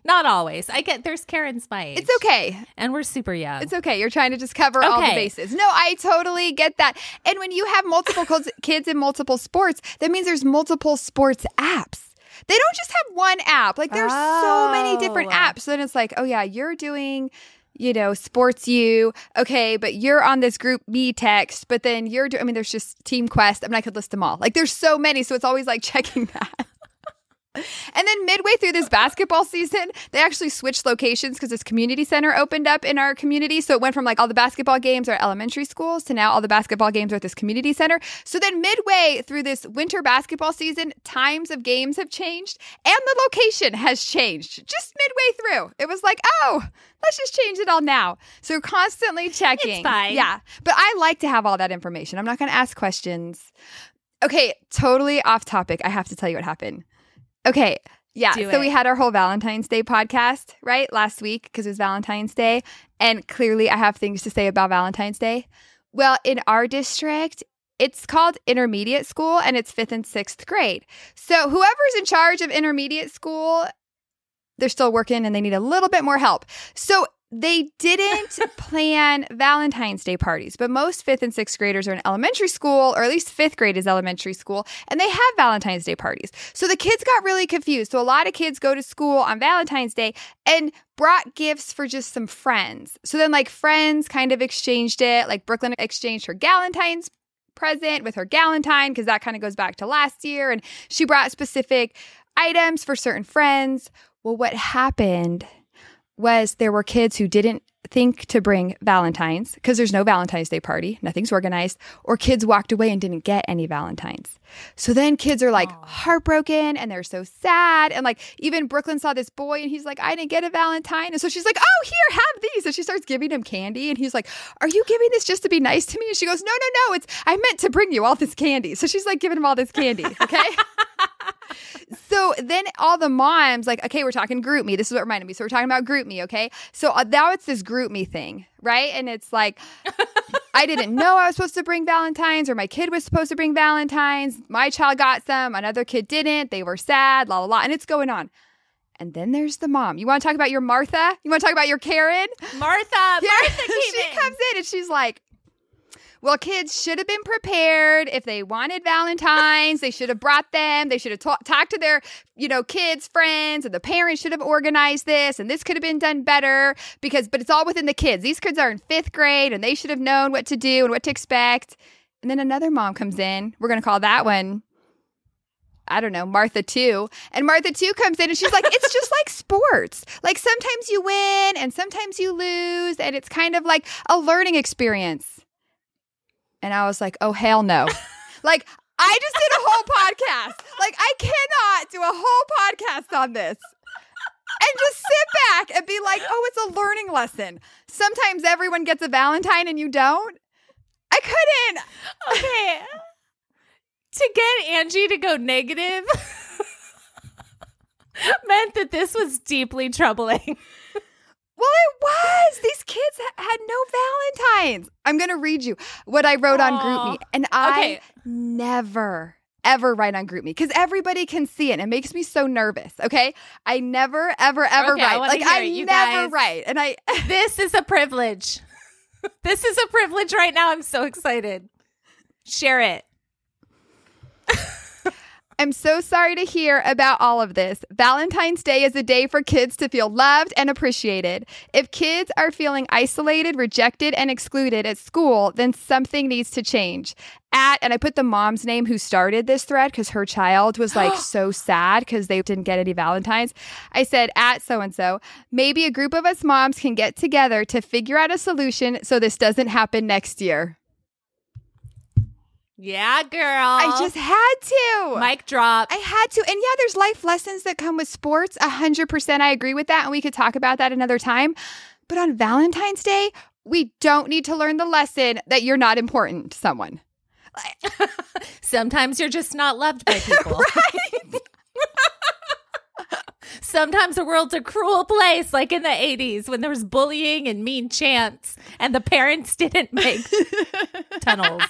Not 0.05 0.25
always. 0.25 0.69
I 0.69 0.81
get 0.81 1.03
there's 1.03 1.23
Karen's 1.25 1.67
my 1.71 1.85
age. 1.85 1.99
It's 1.99 2.09
okay. 2.17 2.57
and 2.77 2.91
we're 2.91 3.03
super 3.03 3.33
young. 3.33 3.61
It's 3.61 3.73
okay. 3.73 3.99
You're 3.99 4.09
trying 4.09 4.31
to 4.31 4.37
just 4.37 4.53
cover 4.55 4.83
all 4.83 4.99
the 5.01 5.07
bases. 5.15 5.53
No, 5.53 5.63
I 5.65 5.95
totally 5.99 6.51
get 6.51 6.77
that. 6.77 6.97
And 7.25 7.39
when 7.39 7.51
you 7.51 7.65
have 7.67 7.85
multiple 7.85 8.25
kids- 8.61 8.87
in 8.87 8.97
multiple 8.97 9.37
sports, 9.37 9.81
that 9.99 10.11
means 10.11 10.25
there's 10.25 10.43
multiple 10.43 10.97
sports 10.97 11.45
apps. 11.57 12.09
They 12.47 12.55
don't 12.57 12.75
just 12.75 12.91
have 12.91 13.15
one 13.15 13.37
app. 13.45 13.77
Like 13.77 13.91
there's 13.91 14.11
so 14.11 14.69
many 14.71 14.97
different 14.97 15.29
Oh. 15.29 15.35
apps. 15.35 15.65
Then 15.65 15.79
it's 15.79 15.95
like, 15.95 16.13
oh 16.17 16.23
yeah, 16.23 16.43
you're 16.43 16.75
doing, 16.75 17.31
you 17.73 17.93
know, 17.93 18.11
SportsYou. 18.11 19.15
Okay, 19.37 19.77
but 19.77 19.93
you're 19.95 20.21
on 20.21 20.41
this 20.41 20.57
GroupMe 20.57 21.13
text, 21.15 21.67
but 21.69 21.83
then 21.83 22.07
you're 22.07 22.27
doing 22.27 22.41
I 22.41 22.43
mean, 22.43 22.55
there's 22.55 22.69
just 22.71 23.03
Team 23.05 23.29
Quest. 23.29 23.63
I 23.63 23.67
mean, 23.69 23.75
I 23.75 23.81
could 23.81 23.95
list 23.95 24.11
them 24.11 24.23
all. 24.23 24.37
Like 24.41 24.53
there's 24.53 24.73
so 24.73 24.97
many. 24.97 25.23
So 25.23 25.35
it's 25.35 25.45
always 25.45 25.65
like 25.67 25.81
checking 25.83 26.25
that. 26.25 26.67
And 27.55 28.07
then 28.07 28.25
midway 28.25 28.53
through 28.59 28.71
this 28.71 28.89
basketball 28.89 29.45
season, 29.45 29.91
they 30.11 30.19
actually 30.19 30.49
switched 30.49 30.85
locations 30.85 31.37
because 31.37 31.49
this 31.49 31.63
community 31.63 32.03
center 32.03 32.35
opened 32.35 32.67
up 32.67 32.83
in 32.83 32.97
our 32.97 33.13
community. 33.13 33.61
So 33.61 33.75
it 33.75 33.81
went 33.81 33.93
from 33.93 34.05
like 34.05 34.19
all 34.19 34.27
the 34.27 34.33
basketball 34.33 34.79
games 34.79 35.07
are 35.07 35.17
elementary 35.21 35.65
schools 35.65 36.03
to 36.05 36.13
now 36.13 36.31
all 36.31 36.41
the 36.41 36.47
basketball 36.47 36.91
games 36.91 37.13
are 37.13 37.17
at 37.17 37.21
this 37.21 37.35
community 37.35 37.73
center. 37.73 37.99
So 38.23 38.39
then 38.39 38.61
midway 38.61 39.21
through 39.25 39.43
this 39.43 39.67
winter 39.67 40.01
basketball 40.01 40.53
season, 40.53 40.93
times 41.03 41.51
of 41.51 41.61
games 41.63 41.97
have 41.97 42.09
changed 42.09 42.57
and 42.85 42.95
the 43.05 43.21
location 43.23 43.73
has 43.73 44.03
changed 44.03 44.67
just 44.67 44.93
midway 44.97 45.37
through. 45.39 45.71
It 45.79 45.87
was 45.87 46.01
like, 46.03 46.19
oh, 46.41 46.63
let's 47.03 47.17
just 47.17 47.35
change 47.35 47.59
it 47.59 47.69
all 47.69 47.81
now. 47.81 48.17
So 48.41 48.59
constantly 48.61 49.29
checking. 49.29 49.83
Yeah. 49.83 50.39
But 50.63 50.73
I 50.75 50.95
like 50.99 51.19
to 51.19 51.29
have 51.29 51.45
all 51.45 51.57
that 51.57 51.71
information. 51.71 52.17
I'm 52.17 52.25
not 52.25 52.39
going 52.39 52.49
to 52.49 52.55
ask 52.55 52.75
questions. 52.75 53.51
Okay, 54.23 54.53
totally 54.71 55.21
off 55.21 55.45
topic. 55.45 55.81
I 55.83 55.89
have 55.89 56.07
to 56.07 56.15
tell 56.15 56.29
you 56.29 56.37
what 56.37 56.45
happened. 56.45 56.83
Okay. 57.45 57.77
Yeah. 58.15 58.33
Do 58.33 58.51
so 58.51 58.57
it. 58.57 58.59
we 58.59 58.69
had 58.69 58.85
our 58.85 58.95
whole 58.95 59.11
Valentine's 59.11 59.67
Day 59.67 59.83
podcast, 59.83 60.53
right? 60.61 60.91
Last 60.93 61.21
week 61.21 61.43
because 61.43 61.65
it 61.65 61.71
was 61.71 61.77
Valentine's 61.77 62.35
Day. 62.35 62.61
And 62.99 63.27
clearly 63.27 63.69
I 63.69 63.77
have 63.77 63.95
things 63.95 64.21
to 64.23 64.29
say 64.29 64.47
about 64.47 64.69
Valentine's 64.69 65.17
Day. 65.17 65.47
Well, 65.91 66.17
in 66.23 66.39
our 66.47 66.67
district, 66.67 67.43
it's 67.79 68.05
called 68.05 68.37
intermediate 68.45 69.05
school 69.05 69.39
and 69.39 69.57
it's 69.57 69.71
fifth 69.71 69.91
and 69.91 70.05
sixth 70.05 70.45
grade. 70.45 70.85
So 71.15 71.49
whoever's 71.49 71.95
in 71.97 72.05
charge 72.05 72.41
of 72.41 72.51
intermediate 72.51 73.11
school, 73.11 73.65
they're 74.57 74.69
still 74.69 74.91
working 74.91 75.25
and 75.25 75.35
they 75.35 75.41
need 75.41 75.53
a 75.53 75.59
little 75.59 75.89
bit 75.89 76.03
more 76.03 76.19
help. 76.19 76.45
So 76.75 77.07
they 77.33 77.69
didn't 77.79 78.39
plan 78.57 79.25
Valentine's 79.31 80.03
Day 80.03 80.17
parties, 80.17 80.55
but 80.55 80.69
most 80.69 81.03
fifth 81.03 81.23
and 81.23 81.33
sixth 81.33 81.57
graders 81.57 81.87
are 81.87 81.93
in 81.93 82.01
elementary 82.05 82.47
school, 82.47 82.93
or 82.95 83.03
at 83.03 83.09
least 83.09 83.29
fifth 83.29 83.57
grade 83.57 83.77
is 83.77 83.87
elementary 83.87 84.33
school, 84.33 84.67
and 84.87 84.99
they 84.99 85.09
have 85.09 85.19
Valentine's 85.35 85.83
Day 85.83 85.95
parties. 85.95 86.31
So 86.53 86.67
the 86.67 86.77
kids 86.77 87.03
got 87.03 87.23
really 87.23 87.47
confused. 87.47 87.91
So 87.91 87.99
a 87.99 88.03
lot 88.03 88.27
of 88.27 88.33
kids 88.33 88.59
go 88.59 88.75
to 88.75 88.83
school 88.83 89.17
on 89.17 89.39
Valentine's 89.39 89.93
Day 89.93 90.13
and 90.45 90.71
brought 90.95 91.35
gifts 91.35 91.73
for 91.73 91.87
just 91.87 92.13
some 92.13 92.27
friends. 92.27 92.97
So 93.03 93.17
then, 93.17 93.31
like, 93.31 93.49
friends 93.49 94.07
kind 94.07 94.31
of 94.31 94.41
exchanged 94.41 95.01
it. 95.01 95.27
Like, 95.27 95.45
Brooklyn 95.45 95.73
exchanged 95.79 96.27
her 96.27 96.35
Galentine's 96.35 97.09
present 97.55 98.03
with 98.03 98.15
her 98.15 98.25
Galentine, 98.25 98.89
because 98.89 99.05
that 99.05 99.21
kind 99.21 99.35
of 99.35 99.41
goes 99.41 99.55
back 99.55 99.77
to 99.77 99.87
last 99.87 100.23
year. 100.23 100.51
And 100.51 100.61
she 100.89 101.05
brought 101.05 101.31
specific 101.31 101.97
items 102.37 102.83
for 102.83 102.95
certain 102.95 103.23
friends. 103.23 103.89
Well, 104.23 104.37
what 104.37 104.53
happened 104.53 105.45
was 106.17 106.55
there 106.55 106.71
were 106.71 106.83
kids 106.83 107.17
who 107.17 107.27
didn't 107.27 107.63
think 107.89 108.25
to 108.27 108.41
bring 108.41 108.75
Valentine's 108.81 109.53
because 109.53 109.77
there's 109.77 109.93
no 109.93 110.03
Valentine's 110.03 110.49
Day 110.49 110.59
party, 110.59 110.97
nothing's 111.01 111.31
organized, 111.31 111.77
or 112.03 112.17
kids 112.17 112.45
walked 112.45 112.71
away 112.71 112.89
and 112.89 112.99
didn't 112.99 113.23
get 113.23 113.45
any 113.47 113.67
Valentine's. 113.67 114.39
So 114.75 114.93
then 114.93 115.17
kids 115.17 115.43
are 115.43 115.51
like 115.51 115.69
Aw. 115.69 115.85
heartbroken 115.85 116.77
and 116.77 116.89
they're 116.89 117.03
so 117.03 117.23
sad. 117.23 117.91
And 117.91 118.03
like 118.03 118.19
even 118.39 118.67
Brooklyn 118.67 118.99
saw 118.99 119.13
this 119.13 119.29
boy 119.29 119.61
and 119.61 119.69
he's 119.69 119.85
like, 119.85 119.99
I 119.99 120.15
didn't 120.15 120.29
get 120.29 120.43
a 120.43 120.49
Valentine. 120.49 121.11
And 121.11 121.21
so 121.21 121.29
she's 121.29 121.45
like, 121.45 121.57
Oh, 121.59 121.85
here, 121.85 122.19
have 122.19 122.41
these. 122.53 122.65
And 122.65 122.75
she 122.75 122.83
starts 122.83 123.05
giving 123.05 123.31
him 123.31 123.43
candy. 123.43 123.89
And 123.89 123.97
he's 123.97 124.13
like, 124.13 124.27
Are 124.61 124.67
you 124.67 124.83
giving 124.87 125.07
this 125.11 125.25
just 125.25 125.43
to 125.43 125.49
be 125.49 125.59
nice 125.59 125.85
to 125.87 125.99
me? 125.99 126.05
And 126.07 126.15
she 126.15 126.25
goes, 126.25 126.41
No, 126.41 126.51
no, 126.51 126.67
no. 126.87 126.95
It's 126.95 127.07
I 127.25 127.35
meant 127.37 127.59
to 127.59 127.69
bring 127.69 127.91
you 127.91 128.05
all 128.05 128.15
this 128.15 128.35
candy. 128.35 128.75
So 128.75 128.87
she's 128.87 129.05
like 129.05 129.19
giving 129.19 129.37
him 129.37 129.45
all 129.45 129.55
this 129.55 129.71
candy. 129.71 130.05
Okay. 130.05 130.37
So 132.07 132.33
then 132.41 132.63
all 132.79 132.97
the 132.97 133.09
moms 133.09 133.67
like, 133.67 133.83
okay, 133.85 134.03
we're 134.03 134.11
talking 134.11 134.41
GroupMe. 134.41 134.77
This 134.77 134.87
is 134.91 134.93
what 134.95 135.01
reminded 135.01 135.25
me. 135.27 135.33
So 135.33 135.43
we're 135.43 135.49
talking 135.49 135.65
about 135.65 135.85
GroupMe, 135.85 136.21
okay? 136.23 136.49
So 136.71 136.91
uh, 136.91 137.03
now 137.07 137.31
it's 137.31 137.45
this 137.45 137.61
GroupMe 137.63 138.07
thing, 138.07 138.45
right? 138.61 138.91
And 138.93 139.09
it's 139.09 139.31
like, 139.33 139.59
I 140.53 140.65
didn't 140.65 140.93
know 140.95 141.17
I 141.17 141.27
was 141.27 141.35
supposed 141.35 141.55
to 141.55 141.63
bring 141.63 141.85
Valentines, 141.85 142.49
or 142.49 142.55
my 142.55 142.67
kid 142.67 142.91
was 142.91 143.03
supposed 143.03 143.29
to 143.29 143.35
bring 143.35 143.53
Valentines. 143.55 144.37
My 144.49 144.69
child 144.69 144.97
got 144.97 145.25
some, 145.25 145.55
another 145.55 145.83
kid 145.83 146.07
didn't. 146.07 146.51
They 146.51 146.63
were 146.63 146.77
sad, 146.77 147.27
la 147.27 147.39
la 147.39 147.45
la, 147.45 147.61
and 147.61 147.73
it's 147.73 147.85
going 147.85 148.09
on. 148.09 148.29
And 148.99 149.15
then 149.15 149.31
there's 149.31 149.57
the 149.57 149.67
mom. 149.67 149.97
You 149.97 150.05
want 150.05 150.21
to 150.21 150.27
talk 150.27 150.35
about 150.35 150.51
your 150.51 150.61
Martha? 150.61 151.17
You 151.23 151.31
want 151.31 151.41
to 151.41 151.45
talk 151.47 151.51
about 151.53 151.67
your 151.67 151.79
Karen? 151.79 152.27
Martha, 152.57 152.95
Yeah. 153.21 153.29
Martha 153.41 153.61
she 153.91 154.01
in. 154.11 154.17
comes 154.17 154.37
in 154.51 154.57
and 154.57 154.65
she's 154.65 154.87
like, 154.87 155.21
well, 156.23 156.37
kids 156.37 156.81
should 156.81 156.99
have 156.99 157.07
been 157.07 157.21
prepared. 157.25 158.07
If 158.07 158.23
they 158.23 158.43
wanted 158.43 158.81
Valentines, 158.85 159.81
they 159.81 159.91
should 159.91 160.07
have 160.07 160.21
brought 160.21 160.49
them. 160.53 160.87
They 160.87 160.97
should 160.97 161.11
have 161.11 161.19
ta- 161.19 161.37
talked 161.43 161.71
to 161.71 161.77
their, 161.77 162.01
you 162.37 162.47
know, 162.47 162.63
kids' 162.63 163.09
friends, 163.09 163.65
and 163.65 163.73
the 163.73 163.81
parents 163.81 164.21
should 164.21 164.31
have 164.31 164.41
organized 164.41 165.05
this. 165.05 165.37
And 165.37 165.49
this 165.49 165.65
could 165.65 165.75
have 165.75 165.81
been 165.81 165.99
done 165.99 166.23
better 166.23 166.75
because, 167.01 167.27
but 167.27 167.41
it's 167.41 167.49
all 167.49 167.65
within 167.65 167.87
the 167.87 167.93
kids. 167.93 168.23
These 168.23 168.39
kids 168.39 168.57
are 168.57 168.71
in 168.71 168.77
fifth 168.77 169.11
grade, 169.11 169.51
and 169.51 169.61
they 169.61 169.75
should 169.75 169.89
have 169.89 169.99
known 169.99 170.31
what 170.31 170.45
to 170.45 170.55
do 170.55 170.85
and 170.85 170.91
what 170.91 171.03
to 171.03 171.11
expect. 171.11 171.75
And 172.21 172.31
then 172.31 172.39
another 172.39 172.71
mom 172.71 172.93
comes 172.93 173.19
in. 173.19 173.53
We're 173.59 173.67
gonna 173.67 173.81
call 173.81 173.99
that 173.99 174.23
one. 174.23 174.63
I 175.89 175.99
don't 175.99 176.13
know, 176.13 176.25
Martha 176.25 176.63
2. 176.63 177.09
And 177.33 177.45
Martha 177.45 177.73
2 177.73 177.93
comes 177.95 178.17
in 178.21 178.29
and 178.29 178.37
she's 178.37 178.53
like, 178.53 178.63
it's 178.65 178.93
just 178.93 179.11
like 179.11 179.29
sports. 179.29 180.05
Like 180.23 180.37
sometimes 180.37 180.87
you 180.87 181.01
win 181.01 181.57
and 181.57 181.73
sometimes 181.73 182.17
you 182.17 182.31
lose. 182.31 182.97
And 183.01 183.13
it's 183.13 183.27
kind 183.27 183.53
of 183.53 183.65
like 183.65 183.85
a 184.09 184.17
learning 184.17 184.55
experience. 184.55 185.42
And 186.63 186.73
I 186.73 186.87
was 186.87 187.01
like, 187.01 187.17
oh, 187.19 187.33
hell 187.33 187.61
no. 187.61 187.85
like, 188.43 188.65
I 188.97 189.19
just 189.21 189.35
did 189.35 189.51
a 189.51 189.61
whole 189.61 189.83
podcast. 189.83 190.63
Like, 190.79 190.95
I 190.97 191.13
cannot 191.19 191.91
do 191.91 192.01
a 192.01 192.13
whole 192.15 192.45
podcast 192.57 193.15
on 193.15 193.33
this. 193.33 193.57
And 194.61 194.79
just 194.79 194.97
sit 194.97 195.27
back 195.49 195.75
and 195.75 195.85
be 195.85 195.99
like, 196.03 196.21
oh, 196.27 196.47
it's 196.47 196.57
a 196.57 196.79
learning 196.79 197.11
lesson. 197.11 197.59
Sometimes 197.89 198.45
everyone 198.45 198.85
gets 198.85 199.01
a 199.01 199.09
Valentine 199.09 199.67
and 199.67 199.77
you 199.77 199.89
don't. 199.89 200.37
I 201.11 201.19
couldn't. 201.19 201.85
Okay. 202.31 202.81
to 204.13 204.31
get 204.33 204.69
Angie 204.69 205.07
to 205.09 205.17
go 205.17 205.35
negative 205.35 206.05
meant 208.47 208.75
that 208.75 208.91
this 208.91 209.13
was 209.13 209.39
deeply 209.39 209.89
troubling. 209.89 210.57
Well, 211.57 211.67
it 211.69 212.03
was. 212.03 212.59
These 212.61 212.83
kids 212.83 213.17
ha- 213.19 213.43
had 213.43 213.57
no 213.67 213.75
Valentines. 214.63 214.89
I'm 215.05 215.17
going 215.17 215.29
to 215.29 215.37
read 215.37 215.63
you 215.63 215.75
what 216.05 216.25
I 216.25 216.35
wrote 216.35 216.59
on 216.59 216.73
Aw. 216.73 216.79
GroupMe. 217.15 217.17
And 217.33 217.45
I 217.51 217.79
Okay. 217.79 217.99
never, 218.25 219.35
ever 219.63 219.93
write 219.95 220.15
on 220.15 220.27
GroupMe 220.27 220.45
because 220.45 220.71
everybody 220.75 221.25
can 221.25 221.45
see 221.45 221.69
it. 221.69 221.73
And 221.73 221.81
it 221.81 221.87
makes 221.87 222.13
me 222.13 222.23
so 222.23 222.47
nervous. 222.47 222.93
Okay. 223.01 223.33
I 223.65 223.79
never, 223.79 224.33
ever, 224.39 224.65
ever 224.65 224.93
Okay, 224.93 225.03
write. 225.03 225.17
wanna 225.19 225.31
like, 225.33 225.41
I 225.43 225.61
it, 225.61 225.85
never 225.85 226.27
guys. 226.27 226.31
write. 226.31 226.63
And 226.67 226.79
I, 226.79 226.95
This 227.27 227.59
is 227.59 227.73
a 227.73 227.81
privilege. 227.83 228.59
This 229.43 229.63
is 229.63 229.77
a 229.77 229.87
privilege 229.87 230.33
right 230.33 230.53
now. 230.53 230.71
I'm 230.71 230.81
so 230.81 231.03
excited. 231.03 231.69
Share 232.45 232.81
it. 232.81 233.05
I'm 235.59 235.71
so 235.71 236.01
sorry 236.01 236.35
to 236.35 236.45
hear 236.45 236.81
about 236.85 237.21
all 237.21 237.41
of 237.41 237.53
this. 237.53 237.85
Valentine's 237.91 238.63
Day 238.63 238.83
is 238.83 238.95
a 238.95 239.03
day 239.03 239.27
for 239.27 239.41
kids 239.41 239.77
to 239.77 239.89
feel 239.89 240.09
loved 240.09 240.53
and 240.57 240.69
appreciated. 240.69 241.45
If 241.73 241.91
kids 241.91 242.31
are 242.37 242.51
feeling 242.51 242.85
isolated, 242.89 243.55
rejected, 243.55 244.13
and 244.15 244.31
excluded 244.31 244.85
at 244.85 244.97
school, 244.97 245.51
then 245.55 245.73
something 245.73 246.27
needs 246.27 246.49
to 246.51 246.63
change. 246.63 247.15
At, 247.51 247.77
and 247.81 247.93
I 247.93 247.97
put 247.97 248.15
the 248.15 248.23
mom's 248.23 248.65
name 248.65 248.87
who 248.87 248.97
started 248.97 249.45
this 249.45 249.63
thread 249.63 249.91
because 249.91 250.09
her 250.09 250.25
child 250.25 250.77
was 250.79 250.95
like 250.95 251.15
so 251.17 251.51
sad 251.51 252.01
because 252.01 252.27
they 252.27 252.41
didn't 252.41 252.63
get 252.63 252.79
any 252.79 252.93
Valentines. 252.93 253.53
I 253.91 254.03
said, 254.03 254.31
at 254.35 254.61
so 254.61 254.81
and 254.81 254.93
so, 254.93 255.19
maybe 255.51 255.85
a 255.85 255.91
group 255.91 256.13
of 256.13 256.25
us 256.25 256.43
moms 256.43 256.79
can 256.79 256.95
get 256.95 257.15
together 257.15 257.63
to 257.65 257.81
figure 257.81 258.17
out 258.17 258.33
a 258.33 258.37
solution 258.37 258.99
so 259.03 259.19
this 259.19 259.37
doesn't 259.37 259.67
happen 259.67 260.07
next 260.07 260.41
year. 260.41 260.77
Yeah, 262.85 263.23
girl. 263.23 263.39
I 263.41 263.95
just 263.97 264.17
had 264.17 264.55
to. 264.61 265.17
mic 265.17 265.45
drop. 265.45 265.87
I 265.89 265.95
had 265.95 266.27
to. 266.31 266.41
And 266.45 266.57
yeah, 266.61 266.75
there's 266.79 266.97
life 266.97 267.23
lessons 267.23 267.63
that 267.63 267.77
come 267.77 267.95
with 267.95 268.09
sports. 268.09 268.57
A 268.59 268.67
hundred 268.67 269.07
percent 269.07 269.41
I 269.41 269.51
agree 269.51 269.73
with 269.73 269.87
that. 269.87 270.01
And 270.03 270.11
we 270.11 270.19
could 270.19 270.33
talk 270.33 270.57
about 270.57 270.79
that 270.79 270.91
another 270.91 271.17
time. 271.17 271.55
But 272.09 272.17
on 272.17 272.35
Valentine's 272.35 273.01
Day, 273.01 273.31
we 273.63 273.93
don't 274.01 274.27
need 274.27 274.43
to 274.45 274.55
learn 274.57 274.75
the 274.75 274.85
lesson 274.85 275.39
that 275.47 275.63
you're 275.63 275.77
not 275.77 275.97
important 275.97 276.51
to 276.51 276.57
someone. 276.57 276.99
Sometimes 278.61 279.17
you're 279.17 279.29
just 279.29 279.55
not 279.55 279.77
loved 279.77 280.03
by 280.03 280.19
people. 280.19 280.61
Sometimes 283.61 284.17
the 284.17 284.25
world's 284.25 284.53
a 284.53 284.59
cruel 284.61 285.05
place, 285.05 285.53
like 285.53 285.71
in 285.71 285.83
the 285.83 285.89
80s 285.89 286.49
when 286.49 286.59
there 286.59 286.69
was 286.69 286.83
bullying 286.83 287.47
and 287.47 287.63
mean 287.63 287.87
chants, 287.87 288.57
and 288.77 288.93
the 288.93 288.99
parents 288.99 289.55
didn't 289.55 289.93
make 289.93 290.21
tunnels 291.21 291.63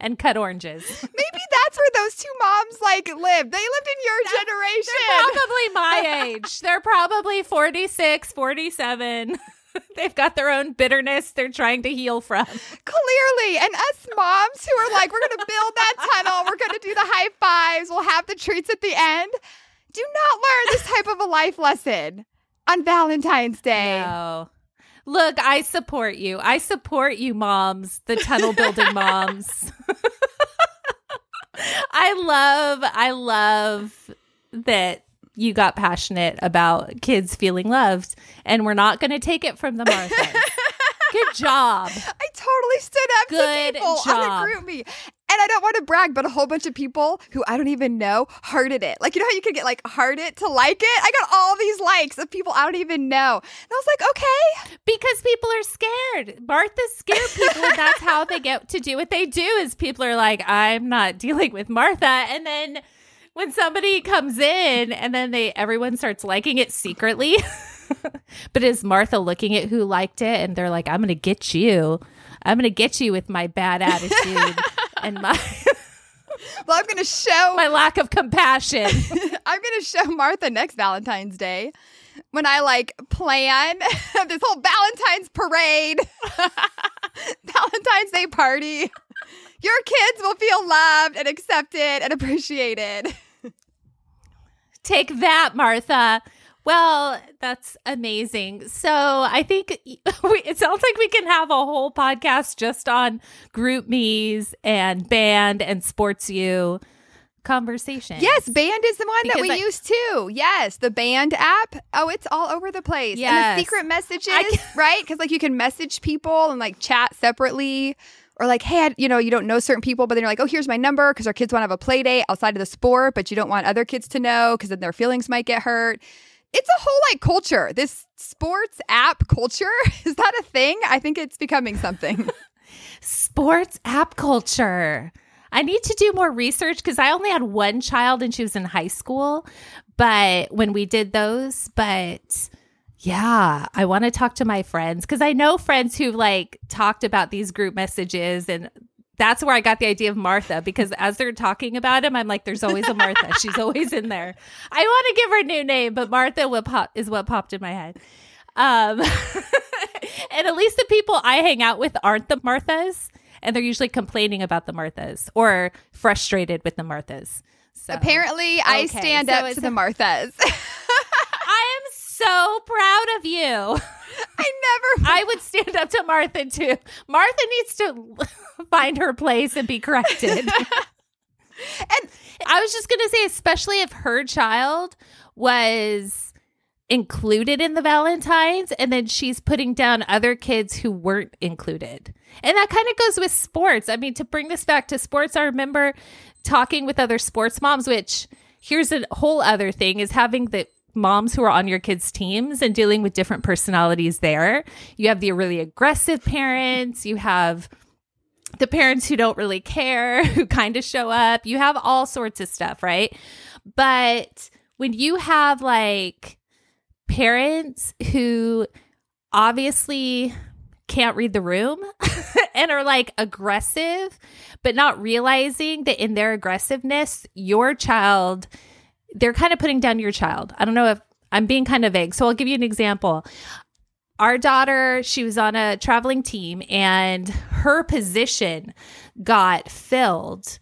and 0.00 0.18
cut 0.18 0.36
oranges. 0.36 0.84
Maybe 1.02 1.44
that's 1.50 1.76
where 1.76 1.90
those 1.94 2.16
two 2.16 2.30
moms 2.38 2.80
like 2.82 3.08
lived. 3.08 3.52
They 3.52 3.58
lived 3.58 3.88
in 3.88 4.04
your 4.04 4.38
generation. 4.38 4.92
They're 5.08 5.32
probably 5.32 5.68
my 5.74 6.24
age. 6.26 6.60
They're 6.60 6.80
probably 6.80 7.42
46, 7.42 8.32
47. 8.32 9.36
They've 9.96 10.14
got 10.14 10.34
their 10.34 10.50
own 10.50 10.72
bitterness 10.72 11.30
they're 11.32 11.50
trying 11.50 11.82
to 11.82 11.94
heal 11.94 12.20
from. 12.20 12.46
Clearly. 12.46 13.58
And 13.58 13.74
us 13.74 14.08
moms 14.16 14.66
who 14.66 14.80
are 14.80 14.92
like, 14.92 15.12
we're 15.12 15.20
going 15.20 15.38
to 15.38 15.46
build 15.46 15.72
that 15.76 15.94
tunnel. 16.14 16.44
We're 16.46 16.56
going 16.56 16.80
to 16.80 16.80
do 16.82 16.94
the 16.94 17.04
high 17.04 17.28
fives. 17.38 17.90
We'll 17.90 18.02
have 18.02 18.26
the 18.26 18.34
treats 18.34 18.70
at 18.70 18.80
the 18.80 18.92
end. 18.96 19.30
Do 19.92 20.02
not 20.02 20.40
learn 20.40 20.66
this 20.70 20.86
type 20.86 21.06
of 21.06 21.20
a 21.20 21.30
life 21.30 21.58
lesson 21.58 22.24
on 22.66 22.84
Valentine's 22.84 23.60
Day. 23.60 24.00
No. 24.00 24.48
Look, 25.08 25.38
I 25.40 25.62
support 25.62 26.16
you. 26.16 26.38
I 26.38 26.58
support 26.58 27.16
you, 27.16 27.32
moms, 27.32 28.00
the 28.04 28.16
tunnel 28.16 28.52
building 28.52 28.92
moms. 28.92 29.72
I 31.90 32.12
love, 32.12 32.80
I 32.84 33.12
love 33.12 34.10
that 34.52 35.06
you 35.34 35.54
got 35.54 35.76
passionate 35.76 36.38
about 36.42 37.00
kids 37.00 37.34
feeling 37.34 37.70
loved, 37.70 38.16
and 38.44 38.66
we're 38.66 38.74
not 38.74 39.00
going 39.00 39.10
to 39.12 39.18
take 39.18 39.44
it 39.44 39.56
from 39.56 39.76
the 39.78 39.84
Marthas. 39.84 40.10
Good 41.12 41.34
job. 41.36 41.90
I 41.90 42.26
totally 42.34 42.80
stood 42.80 43.08
up 43.22 43.28
Good 43.30 43.74
to 43.76 43.80
people 43.80 43.96
job. 44.04 44.18
on 44.18 44.46
the 44.46 44.54
GroupMe. 44.56 44.88
And 45.30 45.38
I 45.42 45.46
don't 45.46 45.62
want 45.62 45.76
to 45.76 45.82
brag, 45.82 46.14
but 46.14 46.24
a 46.24 46.30
whole 46.30 46.46
bunch 46.46 46.64
of 46.64 46.74
people 46.74 47.20
who 47.32 47.44
I 47.46 47.58
don't 47.58 47.68
even 47.68 47.98
know 47.98 48.26
hearted 48.42 48.82
it. 48.82 48.96
Like, 49.00 49.14
you 49.14 49.20
know 49.20 49.26
how 49.26 49.34
you 49.34 49.42
can 49.42 49.52
get 49.52 49.64
like 49.64 49.86
heart 49.86 50.18
it 50.18 50.36
to 50.36 50.48
like 50.48 50.80
it? 50.80 51.02
I 51.02 51.10
got 51.20 51.28
all 51.32 51.56
these 51.56 51.80
likes 51.80 52.16
of 52.16 52.30
people 52.30 52.52
I 52.54 52.64
don't 52.64 52.80
even 52.80 53.10
know. 53.10 53.40
And 53.42 53.70
I 53.70 53.82
was 53.84 53.86
like, 53.86 54.10
okay. 54.10 54.78
Because 54.86 55.22
people 55.22 55.50
are 55.50 55.62
scared. 55.62 56.46
Marthas 56.46 56.96
scare 56.96 57.28
people, 57.28 57.62
and 57.62 57.78
that's 57.78 58.00
how 58.00 58.24
they 58.24 58.40
get 58.40 58.70
to 58.70 58.80
do 58.80 58.96
what 58.96 59.10
they 59.10 59.26
do. 59.26 59.42
Is 59.42 59.74
people 59.74 60.04
are 60.04 60.16
like, 60.16 60.42
I'm 60.46 60.88
not 60.88 61.18
dealing 61.18 61.52
with 61.52 61.68
Martha, 61.68 62.06
and 62.06 62.46
then 62.46 62.80
when 63.34 63.52
somebody 63.52 64.00
comes 64.00 64.38
in, 64.38 64.92
and 64.92 65.14
then 65.14 65.30
they 65.30 65.52
everyone 65.52 65.98
starts 65.98 66.24
liking 66.24 66.56
it 66.56 66.72
secretly. 66.72 67.36
but 68.52 68.64
is 68.64 68.82
Martha 68.82 69.18
looking 69.18 69.54
at 69.56 69.68
who 69.68 69.84
liked 69.84 70.22
it, 70.22 70.40
and 70.40 70.56
they're 70.56 70.70
like, 70.70 70.88
I'm 70.88 71.00
gonna 71.00 71.14
get 71.14 71.52
you. 71.52 72.00
I'm 72.42 72.56
gonna 72.56 72.70
get 72.70 73.00
you 73.00 73.12
with 73.12 73.28
my 73.28 73.46
bad 73.46 73.82
attitude 73.82 74.56
and 75.02 75.20
my 75.20 75.38
Well, 76.66 76.78
I'm 76.78 76.84
going 76.84 76.98
to 76.98 77.04
show 77.04 77.54
my 77.56 77.68
lack 77.68 77.98
of 77.98 78.10
compassion. 78.10 78.86
I'm 79.46 79.60
going 79.60 79.80
to 79.80 79.84
show 79.84 80.04
Martha 80.04 80.50
next 80.50 80.76
Valentine's 80.76 81.36
Day 81.36 81.72
when 82.30 82.46
I 82.46 82.60
like 82.60 82.94
plan 83.10 83.78
this 84.28 84.40
whole 84.44 84.62
Valentine's 84.62 85.28
parade, 85.30 86.00
Valentine's 87.44 88.10
Day 88.12 88.26
party. 88.26 88.90
Your 89.62 89.82
kids 89.84 90.20
will 90.20 90.34
feel 90.34 90.68
loved 90.68 91.16
and 91.16 91.26
accepted 91.26 92.02
and 92.02 92.12
appreciated. 92.12 93.14
Take 94.84 95.20
that, 95.20 95.52
Martha. 95.54 96.22
Well, 96.68 97.18
that's 97.40 97.78
amazing. 97.86 98.68
So 98.68 98.90
I 98.92 99.42
think 99.42 99.78
we, 99.86 100.42
it 100.44 100.58
sounds 100.58 100.82
like 100.82 100.98
we 100.98 101.08
can 101.08 101.24
have 101.26 101.48
a 101.50 101.54
whole 101.54 101.90
podcast 101.90 102.56
just 102.58 102.90
on 102.90 103.22
GroupMe's 103.54 104.54
and 104.62 105.08
band 105.08 105.62
and 105.62 105.80
SportsYou 105.80 106.82
conversation. 107.42 108.18
Yes, 108.20 108.50
Band 108.50 108.84
is 108.84 108.98
the 108.98 109.06
one 109.06 109.22
Because 109.22 109.36
that 109.36 109.42
we 109.42 109.50
I- 109.50 109.54
use 109.54 109.80
too. 109.80 110.30
Yes, 110.30 110.76
the 110.76 110.90
Band 110.90 111.32
app. 111.38 111.76
Oh, 111.94 112.10
it's 112.10 112.26
all 112.30 112.50
over 112.50 112.70
the 112.70 112.82
place. 112.82 113.18
The 113.18 113.56
secret 113.62 113.86
messages, 113.86 114.26
can- 114.26 114.58
right? 114.76 115.00
Because 115.00 115.18
like 115.18 115.30
you 115.30 115.38
can 115.38 115.56
message 115.56 116.02
people 116.02 116.50
and 116.50 116.60
like 116.60 116.78
chat 116.80 117.14
separately. 117.14 117.96
Or 118.40 118.46
like, 118.46 118.62
hey, 118.62 118.84
I, 118.86 118.94
you 118.98 119.08
know, 119.08 119.16
you 119.18 119.30
don't 119.32 119.46
know 119.46 119.58
certain 119.58 119.80
people, 119.80 120.06
but 120.06 120.14
then 120.14 120.22
you're 120.22 120.30
like, 120.30 120.38
oh, 120.38 120.46
here's 120.46 120.68
my 120.68 120.76
number 120.76 121.12
because 121.12 121.26
our 121.26 121.32
kids 121.32 121.52
want 121.52 121.60
to 121.62 121.64
have 121.64 121.70
a 121.72 121.78
play 121.78 122.02
date 122.04 122.24
outside 122.28 122.54
of 122.54 122.60
the 122.60 122.66
sport, 122.66 123.14
but 123.14 123.32
you 123.32 123.34
don't 123.34 123.48
want 123.48 123.66
other 123.66 123.84
kids 123.84 124.06
to 124.08 124.20
know 124.20 124.54
because 124.56 124.68
then 124.68 124.78
their 124.78 124.92
feelings 124.92 125.28
might 125.28 125.44
get 125.46 125.62
hurt. 125.62 126.00
It's 126.52 126.68
a 126.68 126.80
whole 126.80 127.00
like 127.10 127.20
culture. 127.20 127.72
This 127.74 128.06
sports 128.16 128.80
app 128.88 129.28
culture 129.28 129.66
is 130.04 130.16
that 130.16 130.32
a 130.40 130.42
thing? 130.42 130.78
I 130.86 130.98
think 130.98 131.18
it's 131.18 131.36
becoming 131.36 131.76
something. 131.76 132.28
sports 133.00 133.78
app 133.84 134.16
culture. 134.16 135.12
I 135.50 135.62
need 135.62 135.82
to 135.82 135.94
do 135.98 136.12
more 136.14 136.30
research 136.30 136.78
because 136.78 136.98
I 136.98 137.10
only 137.10 137.30
had 137.30 137.42
one 137.42 137.80
child 137.80 138.22
and 138.22 138.34
she 138.34 138.42
was 138.42 138.54
in 138.54 138.64
high 138.64 138.88
school. 138.88 139.46
But 139.96 140.52
when 140.52 140.72
we 140.72 140.84
did 140.84 141.12
those, 141.12 141.68
but 141.74 142.50
yeah, 142.98 143.66
I 143.74 143.84
want 143.84 144.04
to 144.04 144.10
talk 144.10 144.34
to 144.36 144.44
my 144.44 144.62
friends 144.62 145.06
because 145.06 145.22
I 145.22 145.32
know 145.32 145.56
friends 145.56 145.96
who 145.96 146.12
like 146.12 146.58
talked 146.68 147.04
about 147.04 147.30
these 147.30 147.50
group 147.50 147.74
messages 147.74 148.48
and 148.48 148.70
that's 149.18 149.42
where 149.42 149.54
I 149.54 149.60
got 149.60 149.80
the 149.80 149.86
idea 149.86 150.10
of 150.10 150.16
Martha 150.16 150.62
because 150.62 150.92
as 150.92 151.16
they're 151.16 151.32
talking 151.32 151.76
about 151.76 152.04
him, 152.04 152.16
I'm 152.16 152.28
like, 152.28 152.44
there's 152.44 152.62
always 152.62 152.88
a 152.88 152.94
Martha. 152.94 153.34
She's 153.40 153.58
always 153.58 153.92
in 153.92 154.08
there. 154.08 154.34
I 154.70 154.82
want 154.82 155.06
to 155.08 155.22
give 155.22 155.30
her 155.30 155.40
a 155.40 155.42
new 155.42 155.64
name, 155.64 155.94
but 155.94 156.08
Martha 156.08 156.48
will 156.48 156.62
pop 156.62 156.90
is 156.94 157.10
what 157.10 157.26
popped 157.26 157.52
in 157.52 157.60
my 157.60 157.72
head. 157.72 157.98
Um, 158.56 159.00
and 160.32 160.46
at 160.46 160.56
least 160.56 160.76
the 160.76 160.86
people 160.88 161.20
I 161.22 161.36
hang 161.36 161.62
out 161.62 161.78
with 161.78 161.96
aren't 162.02 162.28
the 162.28 162.38
Marthas, 162.38 163.08
and 163.42 163.54
they're 163.54 163.62
usually 163.62 163.88
complaining 163.88 164.42
about 164.42 164.66
the 164.66 164.72
Marthas 164.72 165.28
or 165.34 165.72
frustrated 165.90 166.62
with 166.64 166.76
the 166.76 166.82
Marthas. 166.82 167.42
So 167.74 167.94
Apparently, 167.94 168.60
I 168.60 168.80
Okay, 168.80 168.86
stand 168.86 169.28
so 169.28 169.34
up 169.34 169.54
to 169.54 169.60
the 169.60 169.68
Marthas. 169.70 170.32
So 172.18 172.60
proud 172.66 173.06
of 173.18 173.24
you. 173.26 173.38
I 174.38 174.52
never 174.98 175.04
I 175.08 175.24
would 175.26 175.40
stand 175.40 175.76
up 175.76 175.90
to 175.90 176.02
Martha 176.04 176.46
too. 176.46 176.76
Martha 177.06 177.42
needs 177.56 177.74
to 177.76 178.16
find 178.70 178.98
her 178.98 179.12
place 179.12 179.56
and 179.56 179.68
be 179.68 179.80
corrected. 179.80 180.48
And- 181.80 182.10
I 182.46 182.60
was 182.60 182.72
just 182.72 182.88
going 182.88 183.00
to 183.00 183.08
say, 183.08 183.24
especially 183.24 183.80
if 183.80 183.90
her 183.90 184.22
child 184.22 184.96
was 185.34 186.32
included 186.88 187.60
in 187.60 187.74
the 187.74 187.82
Valentines 187.82 188.70
and 188.78 188.92
then 188.92 189.06
she's 189.06 189.40
putting 189.40 189.74
down 189.74 190.04
other 190.08 190.36
kids 190.36 190.76
who 190.76 190.90
weren't 190.92 191.36
included. 191.40 192.14
And 192.44 192.56
that 192.56 192.68
kind 192.70 192.86
of 192.88 192.96
goes 192.96 193.18
with 193.18 193.32
sports. 193.32 193.88
I 193.88 193.96
mean, 193.96 194.14
to 194.14 194.24
bring 194.24 194.46
this 194.46 194.64
back 194.64 194.86
to 194.88 194.98
sports, 194.98 195.34
I 195.34 195.42
remember 195.42 195.94
talking 196.44 196.86
with 196.86 197.00
other 197.00 197.18
sports 197.18 197.60
moms, 197.60 197.88
which 197.88 198.28
here's 198.60 198.92
a 198.92 199.04
whole 199.10 199.40
other 199.40 199.72
thing 199.72 199.98
is 199.98 200.12
having 200.12 200.46
the 200.46 200.66
moms 200.94 201.34
who 201.34 201.42
are 201.42 201.50
on 201.50 201.68
your 201.68 201.78
kids' 201.78 202.10
teams 202.10 202.62
and 202.62 202.74
dealing 202.74 203.02
with 203.02 203.12
different 203.12 203.42
personalities 203.42 204.18
there. 204.18 204.64
You 204.96 205.08
have 205.08 205.20
the 205.20 205.32
really 205.32 205.60
aggressive 205.60 206.24
parents, 206.24 207.06
you 207.06 207.16
have 207.16 207.68
the 208.58 208.66
parents 208.66 209.08
who 209.08 209.16
don't 209.16 209.36
really 209.36 209.60
care, 209.60 210.24
who 210.24 210.46
kind 210.46 210.76
of 210.76 210.84
show 210.84 211.10
up. 211.10 211.46
You 211.46 211.58
have 211.58 211.76
all 211.82 212.06
sorts 212.06 212.40
of 212.40 212.48
stuff, 212.48 212.82
right? 212.82 213.16
But 213.76 214.50
when 214.76 214.92
you 214.92 215.16
have 215.16 215.60
like 215.60 216.38
parents 217.08 217.94
who 218.12 218.66
obviously 219.32 220.34
can't 220.86 221.16
read 221.16 221.32
the 221.32 221.40
room 221.40 221.80
and 222.54 222.70
are 222.70 222.84
like 222.84 223.12
aggressive, 223.18 224.18
but 224.62 224.74
not 224.74 225.00
realizing 225.00 225.84
that 225.84 226.02
in 226.02 226.14
their 226.14 226.32
aggressiveness, 226.32 227.26
your 227.34 227.74
child, 227.74 228.48
they're 229.14 229.32
kind 229.32 229.52
of 229.52 229.58
putting 229.58 229.80
down 229.80 229.98
your 229.98 230.12
child. 230.12 230.54
I 230.58 230.64
don't 230.64 230.74
know 230.74 230.86
if 230.86 231.00
I'm 231.32 231.46
being 231.46 231.64
kind 231.64 231.84
of 231.84 231.92
vague. 231.92 232.14
So 232.14 232.26
I'll 232.26 232.34
give 232.34 232.48
you 232.48 232.54
an 232.54 232.62
example 232.62 233.24
our 234.18 234.36
daughter, 234.36 235.02
she 235.02 235.22
was 235.22 235.38
on 235.38 235.54
a 235.54 235.76
traveling 235.76 236.22
team 236.22 236.62
and 236.68 237.28
her 237.28 237.84
position 237.84 238.74
got 239.22 239.70
filled 239.70 240.58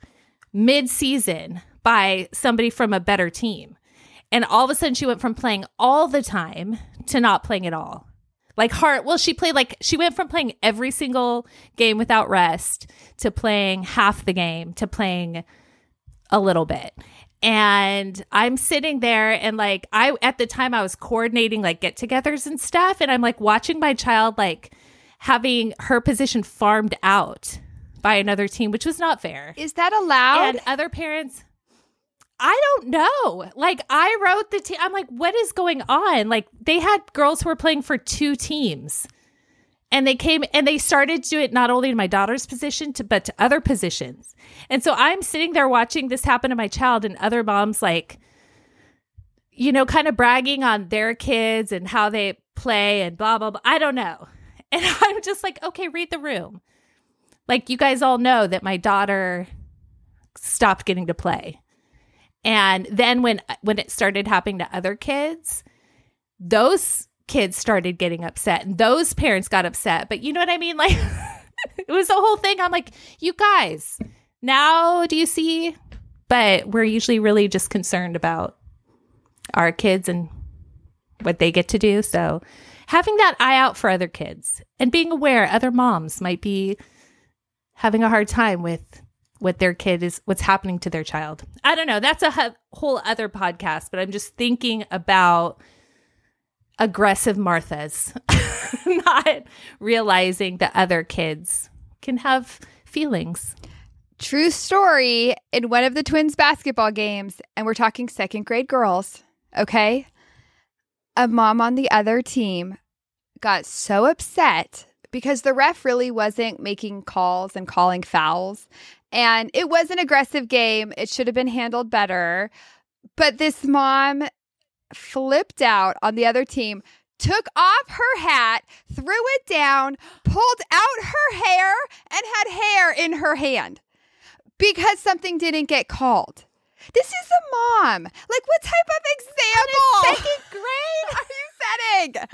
mid 0.52 0.88
season 0.90 1.62
by 1.82 2.28
somebody 2.32 2.70
from 2.70 2.92
a 2.92 3.00
better 3.00 3.30
team. 3.30 3.76
And 4.30 4.44
all 4.44 4.64
of 4.64 4.70
a 4.70 4.74
sudden, 4.74 4.94
she 4.94 5.06
went 5.06 5.20
from 5.20 5.34
playing 5.34 5.64
all 5.78 6.08
the 6.08 6.22
time 6.22 6.78
to 7.06 7.20
not 7.20 7.44
playing 7.44 7.66
at 7.66 7.72
all. 7.72 8.08
Like 8.56 8.72
heart, 8.72 9.04
well, 9.04 9.18
she 9.18 9.34
played 9.34 9.54
like 9.54 9.76
she 9.80 9.96
went 9.96 10.16
from 10.16 10.28
playing 10.28 10.54
every 10.62 10.90
single 10.90 11.46
game 11.76 11.98
without 11.98 12.28
rest 12.28 12.90
to 13.18 13.30
playing 13.30 13.84
half 13.84 14.24
the 14.24 14.32
game 14.32 14.72
to 14.74 14.86
playing 14.86 15.44
a 16.30 16.40
little 16.40 16.66
bit. 16.66 16.92
And 17.42 18.24
I'm 18.32 18.56
sitting 18.56 19.00
there 19.00 19.32
and 19.32 19.56
like 19.56 19.86
I 19.92 20.14
at 20.22 20.38
the 20.38 20.46
time 20.46 20.74
I 20.74 20.82
was 20.82 20.94
coordinating 20.94 21.62
like 21.62 21.80
get-togethers 21.80 22.46
and 22.46 22.60
stuff 22.60 23.00
and 23.00 23.10
I'm 23.10 23.20
like 23.20 23.40
watching 23.40 23.78
my 23.78 23.94
child 23.94 24.38
like 24.38 24.72
having 25.18 25.74
her 25.80 26.00
position 26.00 26.42
farmed 26.42 26.96
out 27.02 27.60
by 28.02 28.14
another 28.16 28.48
team, 28.48 28.70
which 28.70 28.86
was 28.86 28.98
not 28.98 29.20
fair. 29.20 29.54
Is 29.56 29.74
that 29.74 29.92
allowed? 29.92 30.48
And 30.48 30.60
other 30.66 30.88
parents 30.88 31.44
I 32.38 32.60
don't 32.64 32.88
know. 32.88 33.50
Like 33.56 33.80
I 33.88 34.18
wrote 34.22 34.50
the 34.50 34.60
team. 34.60 34.76
I'm 34.80 34.92
like, 34.92 35.08
what 35.08 35.34
is 35.34 35.52
going 35.52 35.82
on? 35.88 36.28
Like 36.28 36.46
they 36.60 36.80
had 36.80 36.98
girls 37.12 37.42
who 37.42 37.48
were 37.48 37.56
playing 37.56 37.82
for 37.82 37.96
two 37.96 38.36
teams. 38.36 39.06
And 39.92 40.06
they 40.06 40.16
came 40.16 40.42
and 40.52 40.66
they 40.66 40.78
started 40.78 41.22
to 41.22 41.30
do 41.30 41.40
it 41.40 41.52
not 41.52 41.70
only 41.70 41.90
in 41.90 41.96
my 41.96 42.06
daughter's 42.08 42.44
position, 42.46 42.92
to, 42.94 43.04
but 43.04 43.24
to 43.26 43.34
other 43.38 43.60
positions. 43.60 44.34
And 44.68 44.82
so 44.82 44.94
I'm 44.96 45.22
sitting 45.22 45.52
there 45.52 45.68
watching 45.68 46.08
this 46.08 46.24
happen 46.24 46.50
to 46.50 46.56
my 46.56 46.68
child, 46.68 47.04
and 47.04 47.16
other 47.16 47.44
moms, 47.44 47.82
like, 47.82 48.18
you 49.52 49.72
know, 49.72 49.86
kind 49.86 50.08
of 50.08 50.16
bragging 50.16 50.64
on 50.64 50.88
their 50.88 51.14
kids 51.14 51.72
and 51.72 51.88
how 51.88 52.10
they 52.10 52.38
play 52.56 53.02
and 53.02 53.16
blah, 53.16 53.38
blah, 53.38 53.50
blah. 53.50 53.60
I 53.64 53.78
don't 53.78 53.94
know. 53.94 54.28
And 54.72 54.84
I'm 55.00 55.22
just 55.22 55.44
like, 55.44 55.62
okay, 55.62 55.86
read 55.86 56.10
the 56.10 56.18
room. 56.18 56.60
Like, 57.46 57.70
you 57.70 57.76
guys 57.76 58.02
all 58.02 58.18
know 58.18 58.48
that 58.48 58.64
my 58.64 58.76
daughter 58.76 59.46
stopped 60.36 60.84
getting 60.84 61.06
to 61.06 61.14
play. 61.14 61.60
And 62.44 62.86
then 62.90 63.22
when 63.22 63.40
when 63.62 63.78
it 63.78 63.90
started 63.90 64.26
happening 64.26 64.58
to 64.58 64.76
other 64.76 64.96
kids, 64.96 65.62
those 66.38 67.08
kids 67.28 67.56
started 67.56 67.98
getting 67.98 68.24
upset 68.24 68.64
and 68.64 68.78
those 68.78 69.12
parents 69.14 69.48
got 69.48 69.66
upset. 69.66 70.08
But 70.08 70.20
you 70.20 70.32
know 70.32 70.40
what 70.40 70.50
I 70.50 70.58
mean? 70.58 70.76
Like 70.86 70.96
it 71.88 71.90
was 71.90 72.08
the 72.08 72.14
whole 72.14 72.36
thing. 72.36 72.60
I'm 72.60 72.70
like, 72.70 72.90
you 73.18 73.32
guys, 73.32 73.98
now 74.42 75.06
do 75.06 75.16
you 75.16 75.26
see? 75.26 75.74
But 76.28 76.68
we're 76.68 76.84
usually 76.84 77.18
really 77.18 77.48
just 77.48 77.70
concerned 77.70 78.14
about 78.14 78.56
our 79.54 79.72
kids 79.72 80.08
and 80.08 80.28
what 81.22 81.38
they 81.38 81.50
get 81.50 81.68
to 81.68 81.78
do. 81.78 82.02
So 82.02 82.42
having 82.86 83.16
that 83.16 83.36
eye 83.40 83.56
out 83.56 83.76
for 83.76 83.90
other 83.90 84.06
kids 84.06 84.62
and 84.78 84.92
being 84.92 85.10
aware 85.10 85.46
other 85.46 85.70
moms 85.70 86.20
might 86.20 86.40
be 86.40 86.76
having 87.74 88.02
a 88.02 88.08
hard 88.08 88.28
time 88.28 88.62
with 88.62 89.02
what 89.38 89.58
their 89.58 89.74
kid 89.74 90.02
is 90.02 90.20
what's 90.24 90.40
happening 90.40 90.78
to 90.80 90.90
their 90.90 91.04
child. 91.04 91.42
I 91.62 91.74
don't 91.74 91.86
know. 91.86 92.00
That's 92.00 92.22
a 92.22 92.54
whole 92.72 93.00
other 93.04 93.28
podcast, 93.28 93.90
but 93.90 94.00
I'm 94.00 94.10
just 94.10 94.36
thinking 94.36 94.84
about 94.90 95.60
aggressive 96.78 97.36
Marthas 97.36 98.14
not 98.86 99.42
realizing 99.80 100.58
that 100.58 100.72
other 100.74 101.02
kids 101.02 101.70
can 102.02 102.18
have 102.18 102.60
feelings. 102.84 103.54
True 104.18 104.50
story 104.50 105.34
in 105.52 105.68
one 105.68 105.84
of 105.84 105.94
the 105.94 106.02
twins 106.02 106.34
basketball 106.34 106.90
games, 106.90 107.40
and 107.56 107.66
we're 107.66 107.74
talking 107.74 108.08
second 108.08 108.46
grade 108.46 108.68
girls, 108.68 109.22
okay? 109.56 110.06
A 111.16 111.28
mom 111.28 111.60
on 111.60 111.74
the 111.74 111.90
other 111.90 112.22
team 112.22 112.78
got 113.40 113.66
so 113.66 114.06
upset 114.06 114.86
because 115.10 115.42
the 115.42 115.54
ref 115.54 115.84
really 115.84 116.10
wasn't 116.10 116.60
making 116.60 117.02
calls 117.02 117.56
and 117.56 117.66
calling 117.66 118.02
fouls. 118.02 118.68
And 119.12 119.50
it 119.54 119.68
was 119.68 119.90
an 119.90 119.98
aggressive 119.98 120.48
game. 120.48 120.92
It 120.96 121.08
should 121.08 121.26
have 121.26 121.34
been 121.34 121.46
handled 121.48 121.90
better. 121.90 122.50
But 123.16 123.38
this 123.38 123.64
mom 123.64 124.24
flipped 124.94 125.62
out 125.62 125.96
on 126.02 126.14
the 126.14 126.26
other 126.26 126.44
team, 126.44 126.82
took 127.18 127.46
off 127.56 127.88
her 127.88 128.20
hat, 128.20 128.64
threw 128.92 129.06
it 129.06 129.46
down, 129.46 129.96
pulled 130.24 130.60
out 130.70 131.02
her 131.02 131.36
hair, 131.44 131.74
and 132.10 132.22
had 132.34 132.50
hair 132.50 132.92
in 132.92 133.14
her 133.14 133.36
hand 133.36 133.80
because 134.58 134.98
something 134.98 135.38
didn't 135.38 135.68
get 135.68 135.88
called. 135.88 136.44
This 136.94 137.06
is 137.06 137.30
a 137.30 137.82
mom. 137.84 138.04
Like, 138.04 138.46
what 138.46 138.62
type 138.62 138.88
of 138.88 139.02
example? 139.18 140.24
Second 140.24 140.44
grade? 140.50 141.08
are 141.12 141.26
you 141.30 142.22
setting? 142.22 142.28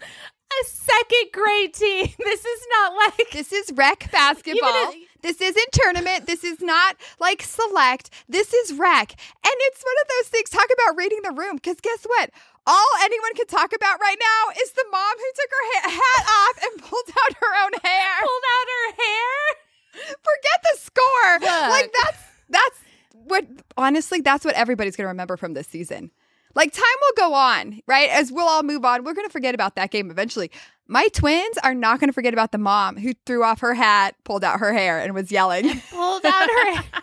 A 0.00 0.64
second 0.66 1.32
grade 1.32 1.74
team. 1.74 2.08
This 2.24 2.44
is 2.44 2.66
not 2.70 2.94
like 2.94 3.30
This 3.32 3.52
is 3.52 3.72
rec 3.74 4.08
basketball. 4.12 4.70
Even 4.92 5.06
this 5.24 5.40
isn't 5.40 5.72
tournament. 5.72 6.26
This 6.26 6.44
is 6.44 6.60
not 6.60 6.96
like 7.18 7.42
select. 7.42 8.10
This 8.28 8.52
is 8.52 8.74
rec. 8.74 9.12
And 9.12 9.54
it's 9.56 9.82
one 9.82 9.94
of 10.02 10.08
those 10.08 10.28
things. 10.28 10.50
Talk 10.50 10.68
about 10.70 10.98
reading 10.98 11.20
the 11.22 11.32
room. 11.32 11.56
Because 11.56 11.80
guess 11.80 12.04
what? 12.04 12.28
All 12.66 12.86
anyone 13.00 13.34
can 13.34 13.46
talk 13.46 13.72
about 13.74 14.00
right 14.00 14.18
now 14.20 14.52
is 14.62 14.72
the 14.72 14.84
mom 14.92 15.16
who 15.16 15.30
took 15.34 15.50
her 15.50 15.64
ha- 15.72 15.90
hat 15.96 16.24
off 16.28 16.62
and 16.64 16.82
pulled 16.82 17.08
out 17.08 17.36
her 17.40 17.64
own 17.64 17.72
hair. 17.82 18.20
pulled 18.20 18.48
out 18.52 18.68
her 18.68 18.92
hair. 19.02 20.14
Forget 20.20 20.58
the 20.62 20.78
score. 20.78 21.32
Look. 21.40 21.70
Like 21.70 21.92
that's 22.04 22.22
that's 22.50 22.80
what 23.24 23.46
honestly 23.78 24.20
that's 24.20 24.44
what 24.44 24.54
everybody's 24.54 24.94
going 24.94 25.04
to 25.04 25.08
remember 25.08 25.38
from 25.38 25.54
this 25.54 25.66
season. 25.66 26.10
Like 26.54 26.72
time 26.72 26.84
will 27.00 27.28
go 27.28 27.34
on, 27.34 27.80
right? 27.86 28.10
As 28.10 28.30
we'll 28.30 28.46
all 28.46 28.62
move 28.62 28.84
on, 28.84 29.04
we're 29.04 29.14
going 29.14 29.26
to 29.26 29.32
forget 29.32 29.54
about 29.54 29.74
that 29.76 29.90
game 29.90 30.10
eventually. 30.10 30.50
My 30.86 31.08
twins 31.08 31.56
are 31.62 31.74
not 31.74 31.98
going 31.98 32.08
to 32.08 32.12
forget 32.12 32.34
about 32.34 32.52
the 32.52 32.58
mom 32.58 32.96
who 32.96 33.14
threw 33.24 33.42
off 33.42 33.60
her 33.60 33.74
hat, 33.74 34.16
pulled 34.24 34.44
out 34.44 34.60
her 34.60 34.72
hair, 34.72 34.98
and 34.98 35.14
was 35.14 35.32
yelling. 35.32 35.80
Pulled 35.90 36.24
out 36.26 36.48
her 36.48 36.72
hair. 36.72 36.84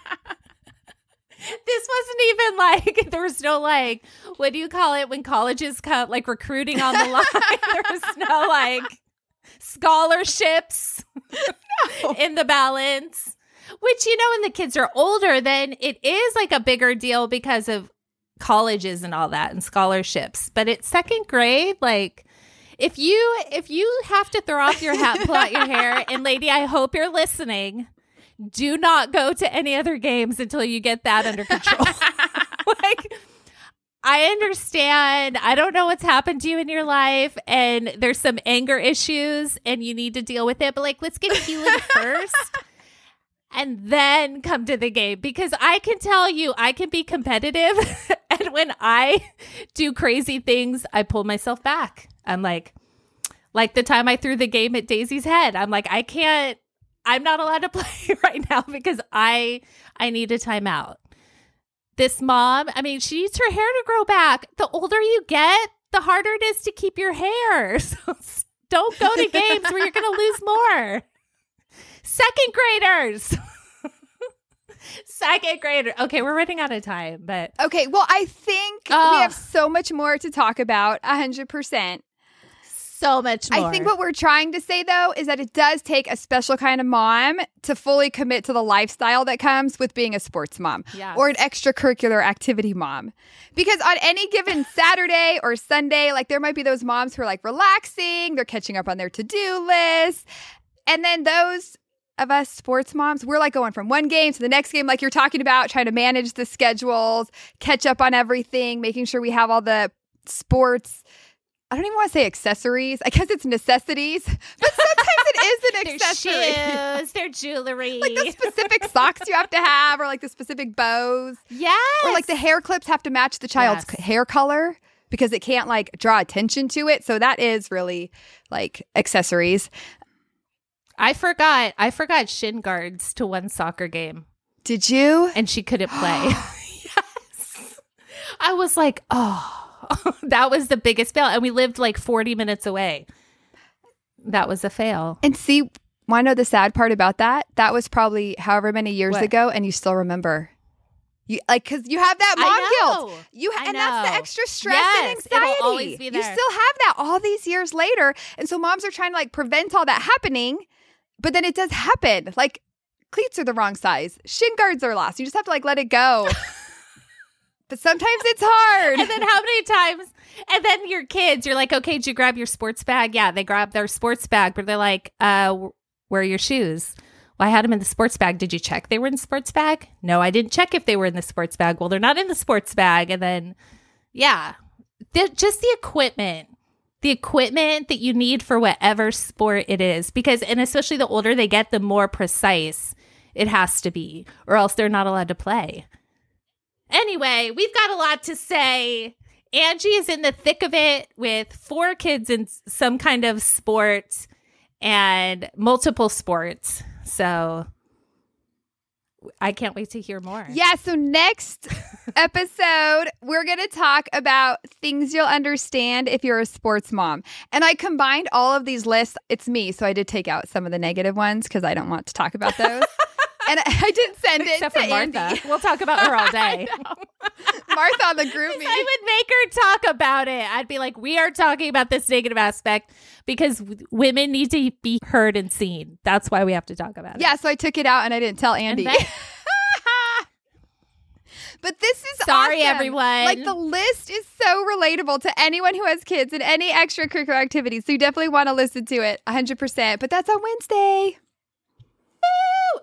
This 1.65 1.87
wasn't 1.89 2.21
even 2.29 2.57
like 2.57 3.09
there 3.11 3.23
was 3.23 3.41
no 3.41 3.59
like 3.59 4.03
what 4.37 4.53
do 4.53 4.59
you 4.59 4.69
call 4.69 4.93
it 4.93 5.09
when 5.09 5.23
colleges 5.23 5.81
come 5.81 6.09
like 6.09 6.27
recruiting 6.27 6.79
on 6.79 6.93
the 6.93 7.11
line? 7.11 7.25
there 7.73 7.81
was 7.89 8.01
no 8.17 8.47
like 8.47 8.83
scholarships 9.59 11.03
in 12.19 12.35
the 12.35 12.45
balance. 12.45 13.35
Which 13.79 14.05
you 14.05 14.17
know 14.17 14.25
when 14.33 14.41
the 14.41 14.51
kids 14.51 14.77
are 14.77 14.91
older 14.93 15.41
then 15.41 15.73
it 15.79 15.97
is 16.03 16.35
like 16.35 16.51
a 16.51 16.59
bigger 16.59 16.93
deal 16.93 17.27
because 17.27 17.67
of 17.67 17.89
colleges 18.39 19.01
and 19.01 19.15
all 19.15 19.29
that 19.29 19.51
and 19.51 19.63
scholarships. 19.63 20.51
But 20.53 20.67
it's 20.67 20.87
second 20.87 21.25
grade 21.27 21.77
like 21.81 22.25
if 22.81 22.97
you 22.97 23.41
if 23.51 23.69
you 23.69 24.01
have 24.05 24.29
to 24.31 24.41
throw 24.41 24.61
off 24.61 24.81
your 24.81 24.95
hat, 24.95 25.19
pull 25.25 25.35
out 25.35 25.51
your 25.51 25.65
hair, 25.65 26.03
and 26.09 26.23
lady, 26.23 26.49
I 26.49 26.65
hope 26.65 26.95
you're 26.95 27.11
listening 27.11 27.87
do 28.49 28.77
not 28.77 29.13
go 29.13 29.33
to 29.33 29.53
any 29.53 29.75
other 29.75 29.97
games 29.97 30.39
until 30.39 30.63
you 30.63 30.79
get 30.79 31.03
that 31.03 31.25
under 31.25 31.45
control. 31.45 31.79
like, 32.83 33.13
I 34.03 34.23
understand. 34.25 35.37
I 35.37 35.55
don't 35.55 35.73
know 35.73 35.85
what's 35.85 36.03
happened 36.03 36.41
to 36.41 36.49
you 36.49 36.59
in 36.59 36.69
your 36.69 36.83
life, 36.83 37.37
and 37.47 37.93
there's 37.97 38.19
some 38.19 38.39
anger 38.45 38.77
issues, 38.77 39.57
and 39.65 39.83
you 39.83 39.93
need 39.93 40.13
to 40.15 40.21
deal 40.21 40.45
with 40.45 40.61
it. 40.61 40.75
But 40.75 40.81
like, 40.81 41.01
let's 41.01 41.17
get 41.17 41.35
healing 41.37 41.79
first. 41.93 42.35
And 43.53 43.89
then 43.89 44.41
come 44.41 44.65
to 44.65 44.77
the 44.77 44.89
game 44.89 45.19
because 45.19 45.53
I 45.59 45.79
can 45.79 45.99
tell 45.99 46.29
you, 46.29 46.53
I 46.57 46.71
can 46.71 46.89
be 46.89 47.03
competitive. 47.03 47.77
when 48.51 48.73
I 48.80 49.23
do 49.73 49.93
crazy 49.93 50.39
things, 50.39 50.86
I 50.93 51.04
pull 51.04 51.23
myself 51.23 51.62
back. 51.63 52.10
I'm 52.25 52.41
like, 52.41 52.73
like 53.54 53.73
the 53.73 53.84
time 53.84 54.08
I 54.08 54.15
threw 54.15 54.36
the 54.36 54.47
game 54.47 54.75
at 54.75 54.88
Daisy's 54.88 55.25
head, 55.25 55.56
I'm 55.56 55.69
like, 55.69 55.88
I 55.89 56.01
can't, 56.01 56.58
I'm 57.06 57.23
not 57.23 57.39
allowed 57.39 57.63
to 57.63 57.69
play 57.73 58.15
right 58.23 58.47
now 58.49 58.62
because 58.62 59.01
I 59.12 59.62
I 59.97 60.10
need 60.10 60.32
a 60.32 60.38
timeout. 60.38 60.95
This 61.97 62.21
mom, 62.21 62.69
I 62.73 62.82
mean, 62.82 62.99
she 62.99 63.21
needs 63.21 63.38
her 63.38 63.51
hair 63.51 63.67
to 63.67 63.84
grow 63.86 64.06
back. 64.06 64.47
The 64.58 64.67
older 64.69 64.99
you 64.99 65.23
get, 65.27 65.69
the 65.91 66.01
harder 66.01 66.32
it 66.32 66.43
is 66.43 66.62
to 66.62 66.71
keep 66.71 66.97
your 66.97 67.13
hair. 67.13 67.80
So 67.91 68.15
don't 68.69 68.97
go 68.99 69.13
to 69.13 69.27
games 69.27 69.69
where 69.69 69.80
you're 69.80 69.91
going 69.91 70.15
to 70.15 70.17
lose 70.17 70.39
more. 70.45 71.01
Second 72.04 72.54
graders. 72.54 73.36
Second 75.05 75.59
grader. 75.61 75.93
Okay, 75.99 76.21
we're 76.21 76.35
running 76.35 76.59
out 76.59 76.71
of 76.71 76.81
time, 76.83 77.21
but 77.23 77.51
Okay, 77.61 77.87
well, 77.87 78.05
I 78.09 78.25
think 78.25 78.83
Oh. 78.89 79.15
we 79.17 79.21
have 79.21 79.33
so 79.33 79.69
much 79.69 79.91
more 79.91 80.17
to 80.17 80.29
talk 80.31 80.59
about, 80.59 80.99
A 81.03 81.15
100%. 81.15 82.01
so 82.63 83.19
much 83.21 83.49
more. 83.49 83.67
I 83.67 83.71
think 83.71 83.85
what 83.85 83.97
we're 83.97 84.11
trying 84.11 84.51
to 84.51 84.61
say 84.61 84.83
though 84.83 85.11
is 85.17 85.25
that 85.25 85.39
it 85.39 85.53
does 85.53 85.81
take 85.81 86.09
a 86.11 86.15
special 86.15 86.55
kind 86.55 86.79
of 86.79 86.85
mom 86.85 87.39
to 87.63 87.75
fully 87.75 88.11
commit 88.11 88.43
to 88.45 88.53
the 88.53 88.61
lifestyle 88.61 89.25
that 89.25 89.39
comes 89.39 89.79
with 89.79 89.95
being 89.95 90.13
a 90.13 90.19
sports 90.19 90.59
mom 90.59 90.83
Yes. 90.93 91.17
or 91.17 91.27
an 91.29 91.35
extracurricular 91.35 92.23
activity 92.23 92.75
mom. 92.75 93.11
Because 93.55 93.81
on 93.81 93.97
any 94.01 94.27
given 94.29 94.65
Saturday 94.75 95.39
or 95.41 95.55
Sunday, 95.55 96.11
like 96.11 96.27
there 96.27 96.39
might 96.39 96.53
be 96.55 96.61
those 96.63 96.83
moms 96.83 97.15
who 97.15 97.23
are 97.23 97.25
like 97.25 97.43
relaxing, 97.43 98.35
they're 98.35 98.45
catching 98.45 98.77
up 98.77 98.87
on 98.87 98.97
their 98.97 99.09
to-do 99.09 99.65
list. 99.67 100.27
And 100.87 101.03
then 101.03 101.23
those 101.23 101.77
of 102.17 102.30
us 102.32 102.50
sports 102.50 102.93
moms, 102.93 103.26
we're 103.26 103.39
like 103.39 103.54
going 103.54 103.71
from 103.71 103.89
one 103.89 104.08
game 104.08 104.34
to 104.34 104.39
the 104.39 104.50
next 104.50 104.71
game, 104.71 104.86
like 104.86 105.02
you're 105.02 105.10
talking 105.10 105.41
about, 105.41 105.69
trying 105.69 105.86
to 105.86 105.91
manage 105.91 106.34
the 106.34 106.45
schedules, 106.45 107.32
catch 107.60 107.86
up 107.86 108.02
on 108.02 108.13
everything, 108.13 108.82
making 108.82 109.06
sure 109.06 109.21
we 109.21 109.32
have 109.32 109.50
all 109.50 109.62
the 109.62 109.91
sports. 110.26 111.04
I 111.71 111.76
don't 111.78 111.86
even 111.86 111.95
want 111.95 112.10
to 112.10 112.13
say 112.13 112.26
accessories. 112.26 113.02
I 113.06 113.10
guess 113.10 113.30
it's 113.30 113.45
necessities, 113.45 114.24
but 114.60 114.71
sometimes 114.74 115.26
it 115.34 115.45
is 115.45 115.63
an 115.88 115.93
accessory. 115.95 116.34
their 116.34 116.97
shoes, 117.00 117.12
their 117.13 117.30
jewelry. 117.30 118.00
Like 118.02 118.13
the 118.26 118.32
specific 118.32 118.84
socks 118.86 119.21
you 119.28 119.34
have 119.34 119.50
to 119.52 119.58
have, 119.58 120.00
or 120.00 120.06
like 120.06 120.21
the 120.21 120.30
specific 120.30 120.76
bows, 120.76 121.38
yes. 121.50 121.80
or 122.04 122.12
like 122.12 122.28
the 122.28 122.36
hair 122.36 122.60
clips 122.62 122.88
have 122.88 123.02
to 123.04 123.10
match 123.10 123.39
the 123.39 123.47
child's 123.47 123.86
Yes. 123.89 124.06
hair 124.06 124.26
color 124.26 124.78
because 125.10 125.32
it 125.34 125.39
can't 125.41 125.67
like 125.67 125.89
draw 125.97 126.19
attention 126.19 126.67
to 126.69 126.88
it. 126.89 127.04
So 127.06 127.17
that 127.19 127.39
is 127.39 127.71
really 127.71 128.12
like 128.50 128.86
accessories. 128.95 129.69
I 130.97 131.13
forgot. 131.13 131.73
I 131.77 131.91
forgot 131.91 132.30
shin 132.30 132.62
guards 132.62 133.13
to 133.15 133.25
one 133.25 133.49
soccer 133.49 133.88
game, 133.88 134.25
Did 134.63 134.89
you? 134.89 135.32
and 135.36 135.49
she 135.49 135.63
couldn't 135.63 135.89
play. 135.89 136.23
yes, 136.84 137.80
I 138.39 138.54
was 138.54 138.77
like, 138.77 139.04
oh, 139.10 140.15
that 140.23 140.51
was 140.51 140.67
the 140.67 140.77
biggest 140.77 141.13
fail, 141.13 141.25
and 141.25 141.41
we 141.41 141.51
lived 141.51 141.80
like 141.80 141.97
forty 141.97 142.36
minutes 142.36 142.65
away. 142.65 143.06
That 144.25 144.47
was 144.47 144.63
a 144.63 144.69
fail. 144.69 145.17
And 145.23 145.36
see, 145.36 145.71
want 146.08 146.25
to 146.25 146.30
know 146.30 146.36
the 146.36 146.45
sad 146.45 146.73
part 146.73 146.91
about 146.91 147.17
that? 147.17 147.47
That 147.56 147.73
was 147.73 147.88
probably 147.88 148.36
however 148.38 148.71
many 148.71 148.91
years 148.91 149.13
What? 149.13 149.23
ago, 149.23 149.49
and 149.49 149.65
you 149.65 149.71
still 149.71 149.95
remember. 149.95 150.49
You 151.27 151.39
like 151.47 151.63
because 151.63 151.84
you 151.88 151.97
have 151.97 152.17
that 152.17 152.36
mom 152.38 153.06
guilt. 153.08 153.25
You 153.32 153.51
and 153.65 153.75
that's 153.75 154.10
the 154.10 154.15
extra 154.15 154.45
stress 154.47 154.75
Yes, 154.75 155.27
and 155.32 155.43
anxiety. 155.43 156.04
You 156.04 156.21
still 156.21 156.51
have 156.51 156.75
that 156.80 156.93
all 156.97 157.19
these 157.19 157.47
years 157.47 157.73
later, 157.73 158.13
and 158.38 158.49
so 158.49 158.58
moms 158.60 158.84
are 158.84 158.91
trying 158.91 159.12
to 159.12 159.15
like 159.17 159.32
prevent 159.32 159.73
all 159.73 159.86
that 159.86 160.01
happening, 160.01 160.58
but 161.21 161.34
then 161.34 161.45
it 161.45 161.55
does 161.55 161.71
happen. 161.71 162.34
Like 162.36 162.62
cleats 163.12 163.38
are 163.39 163.43
the 163.43 163.53
wrong 163.53 163.75
size, 163.75 164.17
shin 164.25 164.49
guards 164.57 164.84
are 164.84 164.95
lost. 164.95 165.19
You 165.19 165.25
just 165.25 165.36
have 165.36 165.45
to 165.45 165.51
like 165.51 165.65
let 165.65 165.77
it 165.77 165.86
go. 165.89 166.27
but 167.69 167.79
sometimes 167.79 168.21
it's 168.25 168.43
hard. 168.43 168.99
And 168.99 169.10
then 169.10 169.21
how 169.21 169.41
many 169.41 169.63
times? 169.63 170.13
And 170.53 170.65
then 170.65 170.89
your 170.89 171.05
kids, 171.05 171.45
you're 171.45 171.55
like, 171.55 171.73
okay, 171.73 171.93
did 171.93 172.07
you 172.07 172.13
grab 172.13 172.38
your 172.38 172.45
sports 172.45 172.84
bag? 172.84 173.15
Yeah, 173.15 173.31
they 173.31 173.43
grab 173.43 173.71
their 173.71 173.88
sports 173.88 174.27
bag, 174.27 174.53
but 174.55 174.65
they're 174.65 174.77
like, 174.77 175.13
uh, 175.19 175.55
where 176.07 176.21
are 176.21 176.25
your 176.25 176.38
shoes? 176.38 176.95
Well, 177.39 177.47
I 177.47 177.51
had 177.51 177.63
them 177.63 177.73
in 177.73 177.79
the 177.79 177.86
sports 177.86 178.17
bag. 178.17 178.38
Did 178.38 178.53
you 178.53 178.60
check 178.60 178.89
they 178.89 178.99
were 178.99 179.07
in 179.07 179.13
the 179.13 179.17
sports 179.17 179.51
bag? 179.51 179.88
No, 180.01 180.21
I 180.21 180.29
didn't 180.29 180.51
check 180.51 180.73
if 180.73 180.86
they 180.86 180.95
were 180.95 181.05
in 181.05 181.15
the 181.15 181.21
sports 181.21 181.55
bag. 181.55 181.79
Well, 181.79 181.89
they're 181.89 181.99
not 181.99 182.17
in 182.17 182.27
the 182.27 182.36
sports 182.36 182.75
bag. 182.75 183.10
And 183.10 183.21
then, 183.21 183.55
yeah, 184.13 184.55
the, 185.13 185.29
just 185.34 185.62
the 185.62 185.73
equipment, 185.73 186.49
the 187.01 187.09
equipment 187.09 187.87
that 187.87 187.99
you 187.99 188.13
need 188.13 188.43
for 188.43 188.59
whatever 188.59 189.11
sport 189.11 189.65
it 189.67 189.81
is. 189.81 190.11
Because, 190.11 190.41
and 190.43 190.59
especially 190.59 190.97
the 190.97 191.07
older 191.07 191.35
they 191.35 191.47
get, 191.47 191.71
the 191.71 191.79
more 191.79 192.07
precise 192.07 192.95
it 193.33 193.47
has 193.47 193.81
to 193.81 193.91
be, 193.91 194.25
or 194.47 194.55
else 194.55 194.73
they're 194.73 194.89
not 194.89 195.07
allowed 195.07 195.27
to 195.29 195.35
play. 195.35 195.85
Anyway, 196.89 197.51
we've 197.55 197.73
got 197.73 197.91
a 197.91 197.95
lot 197.95 198.23
to 198.23 198.35
say. 198.35 199.15
Angie 199.53 199.89
is 199.89 200.07
in 200.09 200.21
the 200.21 200.31
thick 200.31 200.63
of 200.63 200.73
it 200.73 201.07
with 201.17 201.51
four 201.53 201.95
kids 201.95 202.29
in 202.29 202.47
some 202.67 202.97
kind 202.97 203.25
of 203.25 203.41
sport 203.41 204.27
and 204.79 205.49
multiple 205.55 206.09
sports. 206.09 206.83
So 207.03 207.65
I 209.39 209.51
can't 209.51 209.75
wait 209.75 209.91
to 209.91 210.01
hear 210.01 210.19
more. 210.19 210.45
Yeah, 210.49 210.75
so 210.75 210.95
next 210.95 211.67
episode, 212.15 213.05
we're 213.21 213.43
going 213.43 213.60
to 213.60 213.67
talk 213.67 214.07
about 214.13 214.60
things 214.81 215.13
you'll 215.13 215.25
understand 215.25 216.07
if 216.07 216.23
you're 216.23 216.39
a 216.39 216.45
sports 216.45 216.91
mom. 216.91 217.23
And 217.51 217.63
I 217.63 217.75
combined 217.75 218.29
all 218.31 218.55
of 218.55 218.65
these 218.65 218.86
lists. 218.86 219.17
It's 219.29 219.47
me, 219.47 219.71
so 219.71 219.86
I 219.86 219.93
did 219.93 220.07
take 220.07 220.27
out 220.27 220.47
some 220.47 220.65
of 220.65 220.71
the 220.71 220.79
negative 220.79 221.15
ones 221.15 221.47
because 221.47 221.63
I 221.63 221.73
don't 221.73 221.89
want 221.89 222.07
to 222.07 222.13
talk 222.13 222.34
about 222.34 222.57
those. 222.57 222.84
and 223.51 223.59
I 223.65 223.91
didn't 223.91 224.17
send 224.19 224.41
it 224.43 224.47
Except 224.53 224.75
to 224.75 224.81
for 224.83 224.87
Martha. 224.87 225.19
Andie. 225.19 225.41
We'll 225.47 225.59
talk 225.59 225.81
about 225.81 225.99
her 225.99 226.15
all 226.15 226.31
day. 226.31 226.67
Martha 227.75 228.05
on 228.05 228.15
the 228.17 228.25
group. 228.25 228.53
I 228.59 228.85
would 228.85 229.05
make 229.05 229.29
her 229.29 229.61
talk 229.61 229.93
about 229.95 230.27
it. 230.27 230.49
I'd 230.51 230.67
be 230.67 230.79
like, 230.79 230.97
we 230.97 231.17
are 231.17 231.31
talking 231.31 231.69
about 231.69 231.89
this 231.89 232.09
negative 232.09 232.37
aspect 232.37 232.91
because 233.25 233.59
w- 233.59 233.85
women 233.91 234.31
need 234.31 234.51
to 234.51 234.71
be 234.81 234.99
heard 235.03 235.35
and 235.37 235.51
seen. 235.51 235.97
That's 236.03 236.29
why 236.31 236.43
we 236.45 236.53
have 236.53 236.65
to 236.67 236.75
talk 236.75 236.97
about 236.97 237.15
it. 237.15 237.21
Yeah, 237.21 237.35
so 237.35 237.49
I 237.49 237.55
took 237.55 237.77
it 237.77 237.85
out 237.85 238.05
and 238.05 238.13
I 238.13 238.19
didn't 238.19 238.39
tell 238.39 238.53
Andie. 238.53 238.83
then- 238.85 238.95
but 241.61 241.79
this 241.79 241.99
is 241.99 242.25
Sorry, 242.25 242.63
awesome. 242.63 242.75
everyone. 242.75 243.25
Like 243.25 243.43
the 243.43 243.53
list 243.53 244.09
is 244.09 244.25
so 244.41 244.65
relatable 244.65 245.21
to 245.21 245.39
anyone 245.39 245.75
who 245.75 245.85
has 245.85 246.03
kids 246.03 246.33
and 246.33 246.41
any 246.41 246.71
extracurricular 246.71 247.39
activities. 247.39 247.83
So 247.85 247.91
you 247.91 247.99
definitely 247.99 248.29
want 248.29 248.47
to 248.49 248.53
listen 248.53 248.83
to 248.85 248.95
it 248.95 249.21
100%. 249.27 249.99
But 249.99 250.09
that's 250.09 250.27
on 250.29 250.41
Wednesday. 250.41 251.17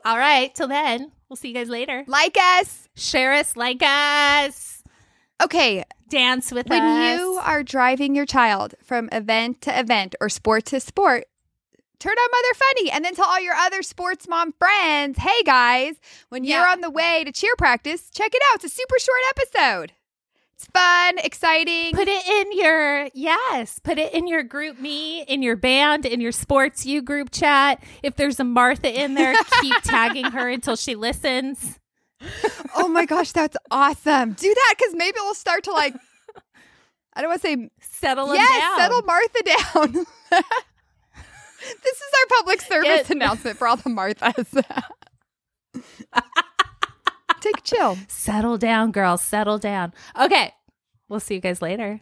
All 0.05 0.19
right. 0.19 0.55
Till 0.55 0.69
then, 0.69 1.13
we'll 1.29 1.37
see 1.37 1.49
you 1.49 1.55
guys 1.55 1.69
later. 1.69 2.05
Like 2.07 2.37
us. 2.39 2.89
Share 2.95 3.35
us, 3.35 3.57
like 3.57 3.83
us, 3.83 4.79
Okay, 5.41 5.85
dance 6.09 6.51
with 6.51 6.69
when 6.69 6.83
us. 6.83 6.99
When 6.99 7.19
you 7.19 7.39
are 7.43 7.63
driving 7.63 8.17
your 8.17 8.27
child 8.27 8.75
from 8.83 9.09
event 9.13 9.61
to 9.63 9.79
event 9.79 10.17
or 10.21 10.29
sport 10.29 10.65
to 10.67 10.81
sport, 10.81 11.27
turn 12.01 12.13
on 12.13 12.31
Mother 12.31 12.55
Funny 12.55 12.91
and 12.91 13.05
then 13.05 13.15
tell 13.15 13.27
all 13.27 13.41
your 13.41 13.55
other 13.55 13.83
sports 13.83 14.27
mom 14.27 14.53
friends, 14.59 15.19
hey 15.19 15.43
guys, 15.45 15.95
when 16.29 16.43
you're 16.43 16.67
on 16.67 16.81
the 16.81 16.91
way 16.91 17.23
to 17.25 17.31
cheer 17.31 17.55
practice, 17.57 18.11
check 18.11 18.35
it 18.35 18.43
out. 18.51 18.65
It's 18.65 18.73
a 18.73 18.77
super 18.77 18.97
short 18.99 19.21
episode. 19.31 19.93
It's 20.59 20.67
fun, 20.75 21.19
exciting. 21.19 21.93
Put 21.95 22.09
it 22.09 22.27
in 22.27 22.59
your 22.59 23.09
yes. 23.15 23.79
Put 23.79 23.97
it 23.97 24.13
in 24.13 24.27
your 24.27 24.43
GroupMe, 24.43 25.25
in 25.29 25.41
your 25.41 25.55
band, 25.55 26.05
in 26.05 26.21
your 26.21 26.33
SportsYou 26.33 27.05
group 27.05 27.31
chat. 27.31 27.81
If 28.03 28.17
there's 28.17 28.41
a 28.41 28.45
Martha 28.45 28.93
in 28.93 29.15
there, 29.15 29.37
keep 29.61 29.77
tagging 29.85 30.25
her 30.33 30.49
until 30.49 30.75
she 30.75 30.97
listens. 30.97 31.79
oh 32.75 32.89
my 32.89 33.07
gosh, 33.07 33.31
that's 33.31 33.57
awesome. 33.71 34.33
Do 34.33 34.53
that 34.53 34.75
because 34.77 34.97
maybe 34.97 35.15
we'll 35.21 35.35
start 35.35 35.63
to 35.65 35.71
like, 35.71 35.95
I 37.15 37.21
don't 37.21 37.31
want 37.31 37.41
to 37.43 37.47
say, 37.47 37.71
Settle 37.81 38.35
yes, 38.35 38.61
down. 38.61 38.79
settle 38.79 39.03
Martha 39.03 39.43
down. 39.45 39.93
this 40.33 41.97
is 41.97 42.13
our 42.21 42.37
public 42.37 42.61
service 42.63 43.09
announcement 43.11 43.59
for 43.59 43.69
all 43.69 43.77
the 43.77 43.91
Marthas. 43.91 44.65
Take 47.41 47.59
a 47.59 47.63
chill. 47.63 47.99
Settle 48.09 48.59
down, 48.59 48.93
girls. 48.93 49.23
Settle 49.23 49.59
down. 49.59 49.93
Okay. 50.21 50.53
We'll 51.09 51.21
see 51.21 51.35
you 51.35 51.41
guys 51.41 51.63
later. 51.63 52.01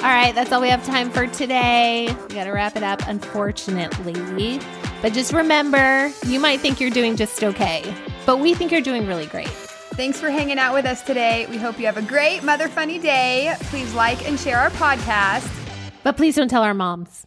All 0.00 0.04
right, 0.04 0.32
that's 0.32 0.52
all 0.52 0.60
we 0.60 0.68
have 0.68 0.86
time 0.86 1.10
for 1.10 1.26
today. 1.26 2.06
We 2.28 2.34
got 2.34 2.44
to 2.44 2.52
wrap 2.52 2.76
it 2.76 2.84
up, 2.84 3.02
unfortunately. 3.08 4.60
But 5.02 5.12
just 5.12 5.32
remember, 5.32 6.10
you 6.24 6.38
might 6.38 6.60
think 6.60 6.80
you're 6.80 6.90
doing 6.90 7.16
just 7.16 7.42
okay, 7.42 7.94
but 8.24 8.38
we 8.38 8.54
think 8.54 8.70
you're 8.70 8.80
doing 8.80 9.08
really 9.08 9.26
great. 9.26 9.48
Thanks 9.48 10.20
for 10.20 10.30
hanging 10.30 10.58
out 10.58 10.72
with 10.72 10.86
us 10.86 11.02
today. 11.02 11.46
We 11.50 11.56
hope 11.56 11.80
you 11.80 11.86
have 11.86 11.96
a 11.96 12.02
great 12.02 12.44
Mother 12.44 12.68
Funny 12.68 13.00
day. 13.00 13.54
Please 13.62 13.92
like 13.94 14.26
and 14.28 14.38
share 14.38 14.58
our 14.58 14.70
podcast. 14.70 15.50
But 16.04 16.16
please 16.16 16.36
don't 16.36 16.48
tell 16.48 16.62
our 16.62 16.74
moms. 16.74 17.26